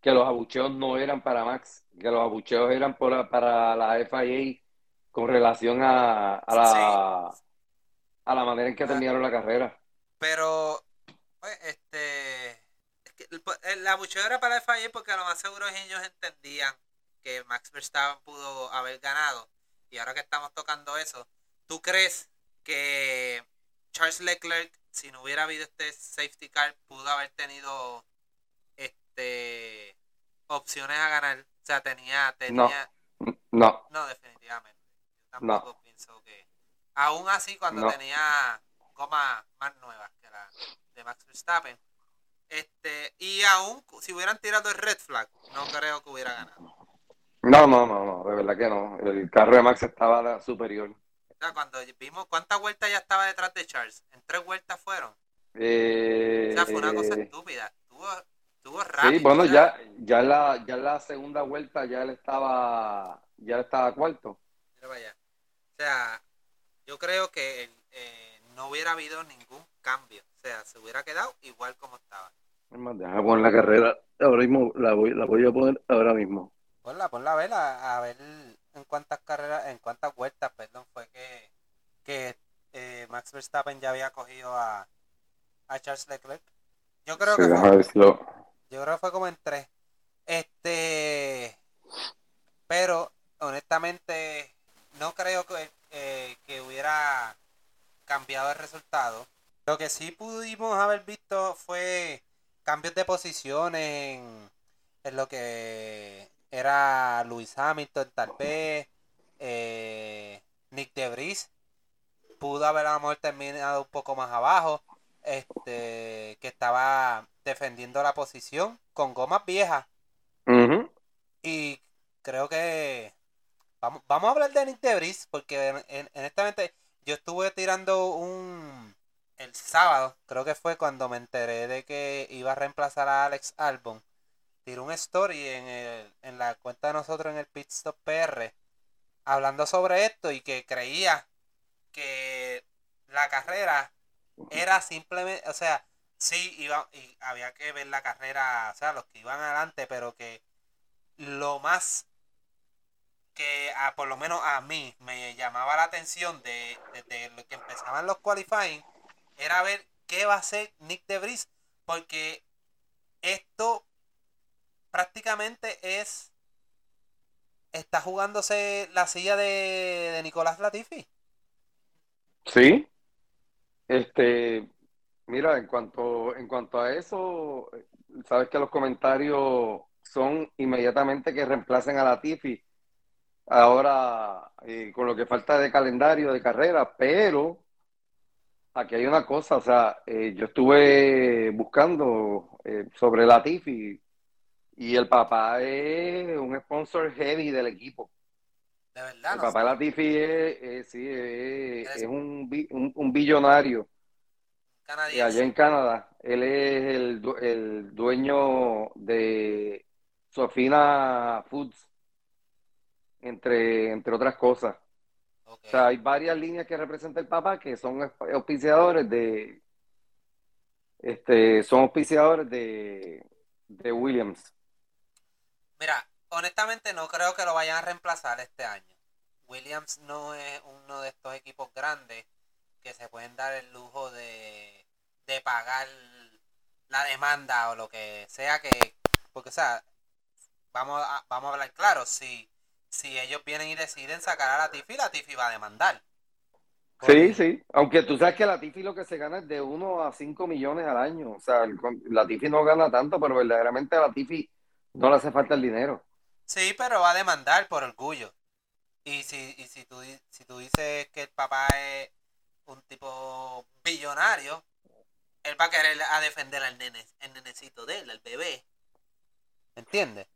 que 0.00 0.12
los 0.12 0.26
abucheos 0.26 0.70
no 0.70 0.96
eran 0.96 1.22
para 1.22 1.44
Max, 1.44 1.84
que 1.98 2.10
los 2.10 2.20
abucheos 2.20 2.70
eran 2.70 2.96
para 2.96 3.76
la 3.76 4.06
FIA 4.08 4.65
con 5.16 5.28
relación 5.28 5.82
a, 5.82 6.34
a 6.34 6.54
la, 6.54 7.34
a 8.26 8.34
la 8.34 8.44
manera 8.44 8.68
en 8.68 8.76
que 8.76 8.84
terminaron 8.84 9.22
la 9.22 9.30
carrera. 9.30 9.80
Pero, 10.18 10.84
pues, 11.40 11.58
este, 11.62 12.62
pues, 13.42 13.58
la 13.78 13.94
bucheo 13.94 14.26
era 14.26 14.38
para 14.40 14.56
el 14.56 14.60
FIA 14.60 14.92
porque 14.92 15.16
lo 15.16 15.24
más 15.24 15.38
seguro 15.38 15.66
ellos 15.68 16.02
entendían 16.02 16.74
que 17.22 17.42
Max 17.44 17.72
Verstappen 17.72 18.22
pudo 18.24 18.70
haber 18.74 18.98
ganado. 18.98 19.48
Y 19.88 19.96
ahora 19.96 20.12
que 20.12 20.20
estamos 20.20 20.52
tocando 20.52 20.98
eso, 20.98 21.26
¿tú 21.66 21.80
crees 21.80 22.28
que 22.62 23.42
Charles 23.92 24.20
Leclerc, 24.20 24.70
si 24.90 25.10
no 25.12 25.22
hubiera 25.22 25.44
habido 25.44 25.62
este 25.62 25.94
safety 25.94 26.50
car, 26.50 26.76
pudo 26.88 27.08
haber 27.08 27.30
tenido 27.30 28.04
este 28.76 29.96
opciones 30.48 30.98
a 30.98 31.08
ganar? 31.08 31.38
O 31.38 31.64
sea, 31.64 31.80
tenía, 31.82 32.36
tenía... 32.38 32.92
No. 33.50 33.88
No, 33.88 34.06
definitivamente 34.08 34.75
tampoco 35.40 35.80
pienso 35.82 36.22
que. 36.22 36.46
Aún 36.94 37.28
así, 37.28 37.58
cuando 37.58 37.86
tenía 37.88 38.60
goma 38.94 39.44
más 39.60 39.76
nuevas 39.76 40.10
que 40.20 40.30
la 40.30 40.48
de 40.94 41.04
Max 41.04 41.24
Verstappen. 41.26 41.78
Este, 42.48 43.14
y 43.18 43.42
aún 43.42 43.84
si 44.00 44.12
hubieran 44.12 44.38
tirado 44.38 44.68
el 44.70 44.76
red 44.76 44.96
flag, 44.98 45.28
no 45.54 45.64
creo 45.66 46.02
que 46.02 46.10
hubiera 46.10 46.32
ganado. 46.32 46.76
No, 47.42 47.66
no, 47.66 47.86
no, 47.86 48.04
no, 48.04 48.24
de 48.28 48.36
verdad 48.36 48.56
que 48.56 48.68
no. 48.68 48.98
El 49.00 49.30
carro 49.30 49.56
de 49.56 49.62
Max 49.62 49.82
estaba 49.82 50.40
superior. 50.40 50.94
cuando 51.54 51.78
vimos 51.98 52.26
cuántas 52.26 52.60
vueltas 52.60 52.90
ya 52.90 52.98
estaba 52.98 53.26
detrás 53.26 53.52
de 53.54 53.66
Charles, 53.66 54.04
en 54.12 54.22
tres 54.26 54.44
vueltas 54.44 54.80
fueron. 54.80 55.14
Eh, 55.54 56.50
o 56.50 56.54
sea, 56.54 56.64
fue 56.66 56.76
una 56.76 56.94
cosa 56.94 57.14
estúpida. 57.14 57.66
Estuvo, 57.66 58.06
estuvo 58.56 58.84
rápido. 58.84 59.12
Sí, 59.12 59.18
bueno, 59.20 59.44
ya, 59.44 59.76
ya, 59.98 60.22
la, 60.22 60.64
ya 60.66 60.76
la 60.76 61.00
segunda 61.00 61.42
vuelta 61.42 61.84
ya 61.86 62.02
él 62.02 62.10
estaba, 62.10 63.22
ya 63.36 63.60
estaba 63.60 63.94
cuarto. 63.94 64.38
O 65.78 65.82
sea, 65.82 66.22
yo 66.86 66.98
creo 66.98 67.30
que 67.30 67.64
eh, 67.92 68.40
no 68.54 68.68
hubiera 68.68 68.92
habido 68.92 69.22
ningún 69.24 69.62
cambio. 69.82 70.22
O 70.22 70.40
sea, 70.42 70.64
se 70.64 70.78
hubiera 70.78 71.02
quedado 71.02 71.34
igual 71.42 71.76
como 71.76 71.96
estaba. 71.96 72.32
Es 72.70 72.78
más, 72.78 72.96
deja 72.98 73.22
poner 73.22 73.44
la 73.44 73.52
carrera. 73.52 73.98
Ahora 74.18 74.38
mismo 74.38 74.72
la 74.74 74.94
voy, 74.94 75.10
la 75.10 75.26
voy 75.26 75.46
a 75.46 75.52
poner 75.52 75.82
ahora 75.88 76.14
mismo. 76.14 76.50
Ponla, 76.80 77.10
ponla 77.10 77.32
a 77.32 77.36
ver, 77.36 77.52
a, 77.52 78.00
ver 78.00 78.16
en 78.20 78.84
cuántas 78.84 79.18
carreras, 79.20 79.66
en 79.66 79.78
cuántas 79.78 80.14
vueltas, 80.14 80.50
perdón, 80.56 80.86
fue 80.94 81.08
que, 81.08 81.50
que 82.04 82.38
eh, 82.72 83.06
Max 83.10 83.32
Verstappen 83.32 83.78
ya 83.80 83.90
había 83.90 84.10
cogido 84.10 84.54
a, 84.54 84.88
a 85.68 85.78
Charles 85.80 86.08
Leclerc. 86.08 86.42
Yo 87.04 87.18
creo 87.18 87.36
que 87.36 87.48
fue, 87.48 87.84
yo 88.70 88.82
creo 88.82 88.94
que 88.94 88.98
fue 88.98 89.12
como 89.12 89.26
en 89.26 89.36
tres. 89.42 89.68
Este, 90.24 91.58
pero 92.66 93.12
honestamente 93.38 94.25
no 94.98 95.14
creo 95.14 95.44
que, 95.46 95.70
eh, 95.90 96.36
que 96.46 96.60
hubiera 96.60 97.36
cambiado 98.04 98.50
el 98.50 98.58
resultado. 98.58 99.26
Lo 99.66 99.78
que 99.78 99.88
sí 99.88 100.10
pudimos 100.12 100.78
haber 100.78 101.04
visto 101.04 101.54
fue 101.54 102.22
cambios 102.62 102.94
de 102.94 103.04
posiciones 103.04 104.18
en, 104.18 104.50
en 105.04 105.16
lo 105.16 105.28
que 105.28 106.28
era 106.50 107.24
Luis 107.24 107.58
Hamilton 107.58 108.10
tal 108.14 108.32
vez, 108.38 108.88
eh, 109.38 110.42
Nick 110.70 110.94
Debris 110.94 111.50
pudo 112.38 112.66
haber 112.66 112.86
a 112.86 113.16
terminado 113.16 113.82
un 113.82 113.88
poco 113.88 114.14
más 114.14 114.30
abajo, 114.30 114.82
este 115.22 116.38
que 116.40 116.48
estaba 116.48 117.26
defendiendo 117.44 118.02
la 118.02 118.14
posición 118.14 118.78
con 118.92 119.14
gomas 119.14 119.44
viejas. 119.44 119.86
Y 121.42 121.80
creo 122.22 122.48
que 122.48 123.12
Vamos, 123.80 124.02
vamos 124.08 124.28
a 124.28 124.32
hablar 124.32 124.52
de 124.52 124.66
Nick 124.66 124.80
Debris, 124.80 125.28
porque 125.30 125.84
en, 125.88 126.10
honestamente 126.14 126.74
yo 127.04 127.14
estuve 127.14 127.50
tirando 127.50 128.06
un... 128.14 128.94
El 129.36 129.54
sábado, 129.54 130.16
creo 130.26 130.44
que 130.44 130.54
fue 130.54 130.78
cuando 130.78 131.08
me 131.08 131.18
enteré 131.18 131.68
de 131.68 131.84
que 131.84 132.26
iba 132.30 132.52
a 132.52 132.54
reemplazar 132.54 133.06
a 133.08 133.26
Alex 133.26 133.54
Albon. 133.58 134.02
Tiré 134.64 134.80
un 134.80 134.92
story 134.92 135.46
en, 135.48 135.68
el, 135.68 136.14
en 136.22 136.38
la 136.38 136.54
cuenta 136.56 136.88
de 136.88 136.94
nosotros 136.94 137.32
en 137.32 137.38
el 137.38 137.46
Pitstop 137.46 137.96
PR 138.04 138.54
hablando 139.26 139.66
sobre 139.66 140.06
esto 140.06 140.30
y 140.32 140.40
que 140.40 140.64
creía 140.64 141.28
que 141.92 142.64
la 143.08 143.28
carrera 143.28 143.92
era 144.50 144.80
simplemente, 144.80 145.48
o 145.48 145.52
sea, 145.52 145.84
sí 146.18 146.54
iba 146.58 146.88
y 146.92 147.16
había 147.20 147.52
que 147.54 147.72
ver 147.72 147.88
la 147.88 148.02
carrera, 148.02 148.70
o 148.74 148.78
sea, 148.78 148.92
los 148.92 149.04
que 149.06 149.18
iban 149.20 149.40
adelante, 149.40 149.86
pero 149.86 150.16
que 150.16 150.42
lo 151.18 151.58
más 151.60 152.06
que 153.36 153.70
a, 153.76 153.94
por 153.94 154.08
lo 154.08 154.16
menos 154.16 154.40
a 154.42 154.60
mí 154.62 154.96
me 155.00 155.36
llamaba 155.36 155.76
la 155.76 155.84
atención 155.84 156.42
de, 156.42 156.76
lo 157.36 157.46
que 157.46 157.54
empezaban 157.54 158.06
los 158.06 158.18
qualifying 158.18 158.82
era 159.36 159.62
ver 159.62 159.86
qué 160.06 160.26
va 160.26 160.34
a 160.34 160.38
hacer 160.38 160.72
Nick 160.80 161.06
DeVries 161.06 161.48
porque 161.84 162.42
esto 163.22 163.84
prácticamente 164.90 165.78
es 166.00 166.32
está 167.72 168.00
jugándose 168.00 168.88
la 168.94 169.06
silla 169.06 169.36
de, 169.36 170.12
de 170.14 170.22
Nicolás 170.22 170.58
Latifi. 170.58 171.06
Sí. 172.46 172.88
Este, 173.86 174.66
mira, 175.26 175.58
en 175.58 175.66
cuanto 175.66 176.34
en 176.34 176.48
cuanto 176.48 176.80
a 176.80 176.94
eso, 176.94 177.70
sabes 178.26 178.48
que 178.48 178.58
los 178.58 178.70
comentarios 178.70 179.82
son 180.02 180.50
inmediatamente 180.56 181.34
que 181.34 181.44
reemplacen 181.44 181.98
a 181.98 182.04
Latifi 182.04 182.65
ahora 183.46 184.50
eh, 184.62 184.90
con 184.92 185.06
lo 185.06 185.14
que 185.14 185.26
falta 185.26 185.58
de 185.58 185.70
calendario 185.70 186.32
de 186.32 186.42
carrera, 186.42 186.96
pero 186.96 187.62
aquí 188.74 188.94
hay 188.94 189.06
una 189.06 189.24
cosa, 189.24 189.56
o 189.56 189.60
sea, 189.60 189.98
eh, 190.06 190.34
yo 190.36 190.46
estuve 190.46 191.50
buscando 191.50 192.58
eh, 192.64 192.88
sobre 192.94 193.24
la 193.24 193.42
Tifi 193.42 194.00
y 194.76 194.96
el 194.96 195.08
papá 195.08 195.62
es 195.62 196.36
un 196.36 196.58
sponsor 196.60 197.12
heavy 197.14 197.50
del 197.50 197.68
equipo. 197.68 198.10
De 198.94 199.02
verdad. 199.02 199.34
El 199.34 199.40
papá 199.40 199.60
de 199.60 199.64
la 199.64 199.78
Tifi 199.78 200.16
es, 200.16 200.88
sí, 200.88 201.06
es, 201.08 202.02
un, 202.02 202.48
un, 202.94 203.12
billonario. 203.12 203.88
canadiense. 204.82 205.22
allá 205.22 205.42
en 205.42 205.52
Canadá. 205.52 206.08
Él 206.22 206.42
es 206.42 206.96
el, 206.96 207.22
el 207.42 207.94
dueño 207.94 208.90
de 208.94 209.86
Sofina 210.28 211.44
Foods, 211.48 211.86
entre, 213.26 213.90
entre 213.90 214.14
otras 214.14 214.36
cosas. 214.36 214.76
O 215.44 215.58
sea, 215.62 215.86
hay 215.86 215.96
varias 215.96 216.36
líneas 216.36 216.66
que 216.66 216.76
representa 216.76 217.20
el 217.20 217.28
papá 217.28 217.58
que 217.58 217.76
son 217.76 218.12
auspiciadores 218.32 219.08
de, 219.08 219.62
este, 220.98 221.62
son 221.62 221.80
auspiciadores 221.82 222.48
de, 222.50 223.24
de 223.68 223.92
Williams. 223.92 224.52
Mira, 225.78 226.08
honestamente 226.30 226.92
no 226.94 227.08
creo 227.08 227.34
que 227.34 227.44
lo 227.44 227.54
vayan 227.54 227.78
a 227.78 227.82
reemplazar 227.82 228.40
este 228.40 228.64
año. 228.64 228.94
Williams 229.46 229.98
no 230.00 230.34
es 230.34 230.60
uno 230.64 231.00
de 231.00 231.10
estos 231.10 231.34
equipos 231.34 231.72
grandes 231.74 232.24
que 232.82 232.94
se 232.94 233.08
pueden 233.08 233.36
dar 233.36 233.52
el 233.54 233.72
lujo 233.72 234.10
de, 234.10 234.86
de 235.26 235.40
pagar 235.40 235.86
la 236.88 237.04
demanda 237.04 237.70
o 237.70 237.76
lo 237.76 237.88
que 237.88 238.26
sea 238.28 238.60
que... 238.60 238.70
Porque, 239.32 239.50
o 239.50 239.52
sea, 239.52 239.84
vamos 240.72 241.02
a, 241.04 241.24
vamos 241.28 241.50
a 241.50 241.52
hablar 241.54 241.72
claro, 241.72 242.06
si, 242.06 242.48
si 242.88 243.18
ellos 243.18 243.42
vienen 243.44 243.68
y 243.68 243.74
deciden 243.74 244.20
sacar 244.20 244.50
a 244.50 244.58
la 244.58 244.70
Tifi, 244.70 244.96
la 244.96 245.10
Tifi 245.10 245.34
va 245.34 245.48
a 245.48 245.52
demandar. 245.52 246.02
Sí, 247.00 247.34
sí. 247.34 247.62
Aunque 247.72 248.02
tú 248.02 248.16
sabes 248.16 248.34
que 248.36 248.46
la 248.46 248.58
Tifi 248.58 248.82
lo 248.82 248.94
que 248.94 249.04
se 249.04 249.18
gana 249.18 249.38
es 249.38 249.48
de 249.48 249.60
1 249.60 250.02
a 250.02 250.12
5 250.12 250.46
millones 250.46 250.86
al 250.86 250.96
año. 250.96 251.32
O 251.32 251.40
sea, 251.40 251.64
el- 251.64 251.78
la 252.10 252.26
Tifi 252.26 252.48
no 252.48 252.64
gana 252.64 252.90
tanto, 252.90 253.20
pero 253.20 253.34
verdaderamente 253.36 253.96
a 253.96 254.00
la 254.00 254.12
Tifi 254.12 254.48
no 254.94 255.10
le 255.10 255.16
hace 255.16 255.30
falta 255.30 255.54
el 255.54 255.62
dinero. 255.62 256.02
Sí, 256.44 256.74
pero 256.76 257.00
va 257.00 257.10
a 257.10 257.14
demandar 257.14 257.68
por 257.68 257.82
orgullo. 257.84 258.32
Y 259.04 259.22
si, 259.22 259.54
y 259.58 259.64
si 259.68 259.84
tú, 259.84 260.00
si 260.30 260.44
tú 260.44 260.58
dices 260.58 261.08
que 261.08 261.22
el 261.22 261.28
papá 261.28 261.66
es 261.78 262.10
un 262.66 262.80
tipo 262.82 263.66
billonario, 263.84 264.64
él 265.44 265.56
va 265.60 265.66
a 265.66 265.70
querer 265.70 265.98
a 266.10 266.20
defender 266.20 266.62
al 266.62 266.78
nene, 266.78 267.04
el 267.20 267.32
nenecito 267.34 267.86
de 267.86 268.00
él, 268.00 268.10
al 268.10 268.20
bebé. 268.20 268.64
¿Entiendes? 269.76 270.26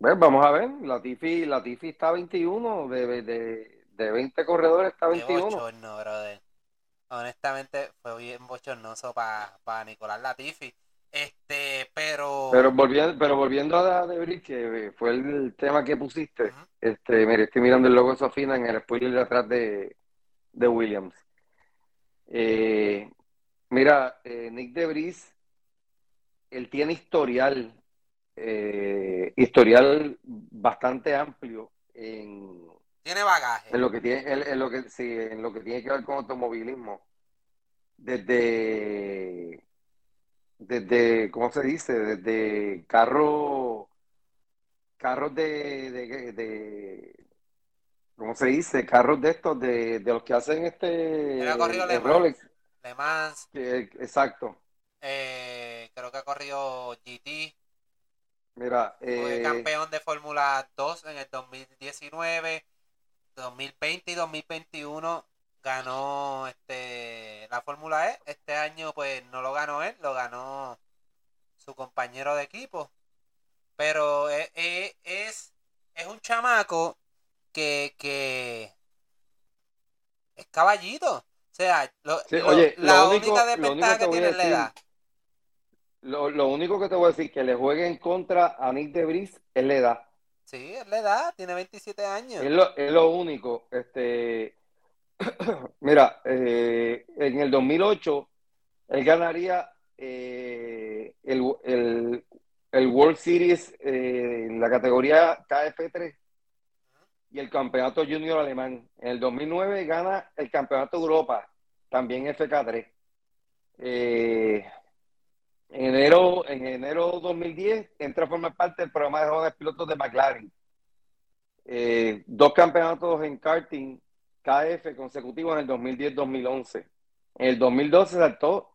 Pues 0.00 0.18
vamos 0.18 0.46
a 0.46 0.50
ver, 0.50 0.70
la 0.80 1.02
Tifi, 1.02 1.44
la 1.44 1.62
Tifi 1.62 1.90
está 1.90 2.08
a 2.08 2.12
21, 2.12 2.88
de, 2.88 3.20
de, 3.20 3.84
de 3.92 4.10
20 4.10 4.46
corredores 4.46 4.94
está 4.94 5.06
a 5.06 5.10
Qué 5.10 5.18
21. 5.18 5.42
bochorno, 5.42 5.98
brother. 5.98 6.40
Honestamente, 7.08 7.90
fue 8.00 8.16
bien 8.16 8.46
bochornoso 8.46 9.12
para 9.12 9.84
Nicolás 9.84 10.22
Latifi. 10.22 10.72
Este, 11.12 11.90
pero... 11.92 12.48
Pero 12.50 12.72
volviendo, 12.72 13.18
pero 13.18 13.36
volviendo 13.36 13.76
a 13.76 14.06
Debris, 14.06 14.42
que 14.42 14.90
fue 14.96 15.10
el 15.10 15.54
tema 15.54 15.84
que 15.84 15.98
pusiste, 15.98 16.50
este, 16.80 17.26
mire, 17.26 17.42
estoy 17.42 17.60
mirando 17.60 17.86
el 17.86 17.94
logo 17.94 18.12
de 18.12 18.16
Sofina 18.16 18.56
en 18.56 18.64
el 18.64 18.80
spoiler 18.80 19.12
de 19.12 19.20
atrás 19.20 19.46
de, 19.50 19.96
de 20.52 20.68
Williams. 20.68 21.14
Eh, 22.28 23.10
mira, 23.68 24.18
eh, 24.24 24.48
Nick 24.50 24.72
Debris, 24.72 25.36
él 26.48 26.70
tiene 26.70 26.94
historial, 26.94 27.74
eh, 28.36 29.32
historial 29.36 30.18
bastante 30.22 31.14
amplio 31.14 31.70
en, 31.94 32.66
Tiene 33.02 33.22
bagaje. 33.22 33.74
en 33.74 33.80
lo 33.80 33.90
que 33.90 34.00
tiene, 34.00 34.32
en, 34.32 34.42
en 34.46 34.58
lo 34.58 34.70
que, 34.70 34.82
sí, 34.88 35.04
en 35.12 35.42
lo 35.42 35.52
que 35.52 35.60
tiene 35.60 35.82
que 35.82 35.90
ver 35.90 36.04
con 36.04 36.16
automovilismo. 36.16 37.06
Desde, 37.96 39.62
desde, 40.58 41.30
¿cómo 41.30 41.52
se 41.52 41.62
dice? 41.62 41.92
Desde 41.92 42.84
carro, 42.86 43.90
carros 44.96 45.34
de, 45.34 45.90
de, 45.90 46.32
de- 46.32 47.26
¿cómo 48.16 48.34
se 48.34 48.46
dice? 48.46 48.86
Carros 48.86 49.20
de 49.20 49.30
estos, 49.30 49.60
de, 49.60 49.98
de 50.00 50.12
los 50.12 50.22
que 50.22 50.32
hacen 50.34 50.64
este, 50.64 51.40
Él 51.42 51.48
ha 51.48 51.58
corrido 51.58 51.82
el 51.84 51.88
Le 51.90 52.00
Mans. 52.00 52.06
Rolex. 52.06 52.46
Le 52.82 52.94
Mans, 52.94 53.48
Que- 53.52 53.90
exacto. 54.00 54.56
eh, 55.02 55.90
creo 55.94 56.10
que 56.10 56.18
ha 56.18 56.22
corrido 56.22 56.92
GT. 57.04 57.54
Mira, 58.60 58.94
Fue 58.98 59.38
eh, 59.38 59.42
campeón 59.42 59.90
de 59.90 60.00
Fórmula 60.00 60.68
2 60.76 61.04
en 61.06 61.16
el 61.16 61.26
2019, 61.30 62.66
2020 63.34 64.10
y 64.12 64.14
2021 64.14 65.26
ganó 65.62 66.46
este 66.46 67.48
la 67.50 67.62
Fórmula 67.62 68.10
E. 68.10 68.20
Este 68.26 68.54
año 68.54 68.92
pues 68.92 69.24
no 69.26 69.40
lo 69.40 69.54
ganó 69.54 69.82
él, 69.82 69.96
lo 70.02 70.12
ganó 70.12 70.78
su 71.56 71.74
compañero 71.74 72.34
de 72.34 72.42
equipo. 72.42 72.90
Pero 73.76 74.28
es, 74.28 74.50
es, 74.54 74.94
es, 75.04 75.52
es 75.94 76.06
un 76.06 76.20
chamaco 76.20 76.98
que, 77.52 77.94
que 77.96 78.74
es 80.36 80.46
caballito. 80.50 81.16
O 81.16 81.24
sea, 81.54 81.90
lo- 82.02 82.20
Sí, 82.28 82.36
lo- 82.36 82.48
oye, 82.48 82.74
la 82.76 83.04
única 83.08 83.46
desventaja 83.46 83.98
que 83.98 84.06
tiene 84.08 84.28
es 84.28 84.36
la 84.36 84.44
edad. 84.48 84.74
Lo, 86.02 86.30
lo 86.30 86.48
único 86.48 86.80
que 86.80 86.88
te 86.88 86.94
voy 86.94 87.06
a 87.06 87.08
decir 87.14 87.30
que 87.32 87.44
le 87.44 87.54
juegue 87.54 87.86
en 87.86 87.96
contra 87.98 88.56
a 88.58 88.72
Nick 88.72 88.92
Debris 88.92 89.40
es 89.54 89.64
la 89.64 89.74
edad. 89.74 90.00
Sí, 90.44 90.74
es 90.74 90.86
la 90.88 90.98
edad, 90.98 91.34
tiene 91.36 91.54
27 91.54 92.04
años. 92.04 92.42
Es 92.42 92.50
lo, 92.50 92.76
es 92.76 92.90
lo 92.90 93.10
único. 93.10 93.68
Este, 93.70 94.56
mira, 95.80 96.20
eh, 96.24 97.06
en 97.16 97.40
el 97.40 97.50
2008 97.50 98.28
él 98.88 99.04
ganaría 99.04 99.70
eh, 99.96 101.14
el, 101.22 101.52
el- 101.64 102.24
el 102.72 102.86
World 102.86 103.16
Series 103.16 103.74
eh, 103.80 104.46
en 104.48 104.60
la 104.60 104.70
categoría 104.70 105.44
KF3 105.48 106.16
y 107.32 107.38
el 107.40 107.50
campeonato 107.50 108.02
junior 108.04 108.38
alemán. 108.38 108.88
En 108.98 109.08
el 109.08 109.18
2009 109.20 109.84
gana 109.86 110.30
el 110.36 110.48
campeonato 110.52 110.96
de 110.98 111.02
Europa, 111.02 111.48
también 111.88 112.26
FK3. 112.26 112.86
Eh, 113.78 114.64
en 115.72 115.94
enero, 115.94 116.46
en 116.48 116.66
enero 116.66 117.20
2010 117.20 117.90
entra 117.98 118.24
a 118.24 118.28
formar 118.28 118.54
parte 118.54 118.82
del 118.82 118.90
programa 118.90 119.22
de 119.22 119.30
jóvenes 119.30 119.54
pilotos 119.54 119.88
de 119.88 119.96
McLaren. 119.96 120.52
Eh, 121.64 122.24
dos 122.26 122.52
campeonatos 122.52 123.22
en 123.22 123.38
karting 123.38 123.98
KF 124.42 124.96
consecutivos 124.96 125.54
en 125.54 125.60
el 125.60 125.66
2010-2011. 125.68 126.86
En 127.36 127.48
el 127.48 127.58
2012 127.58 128.16
saltó 128.16 128.70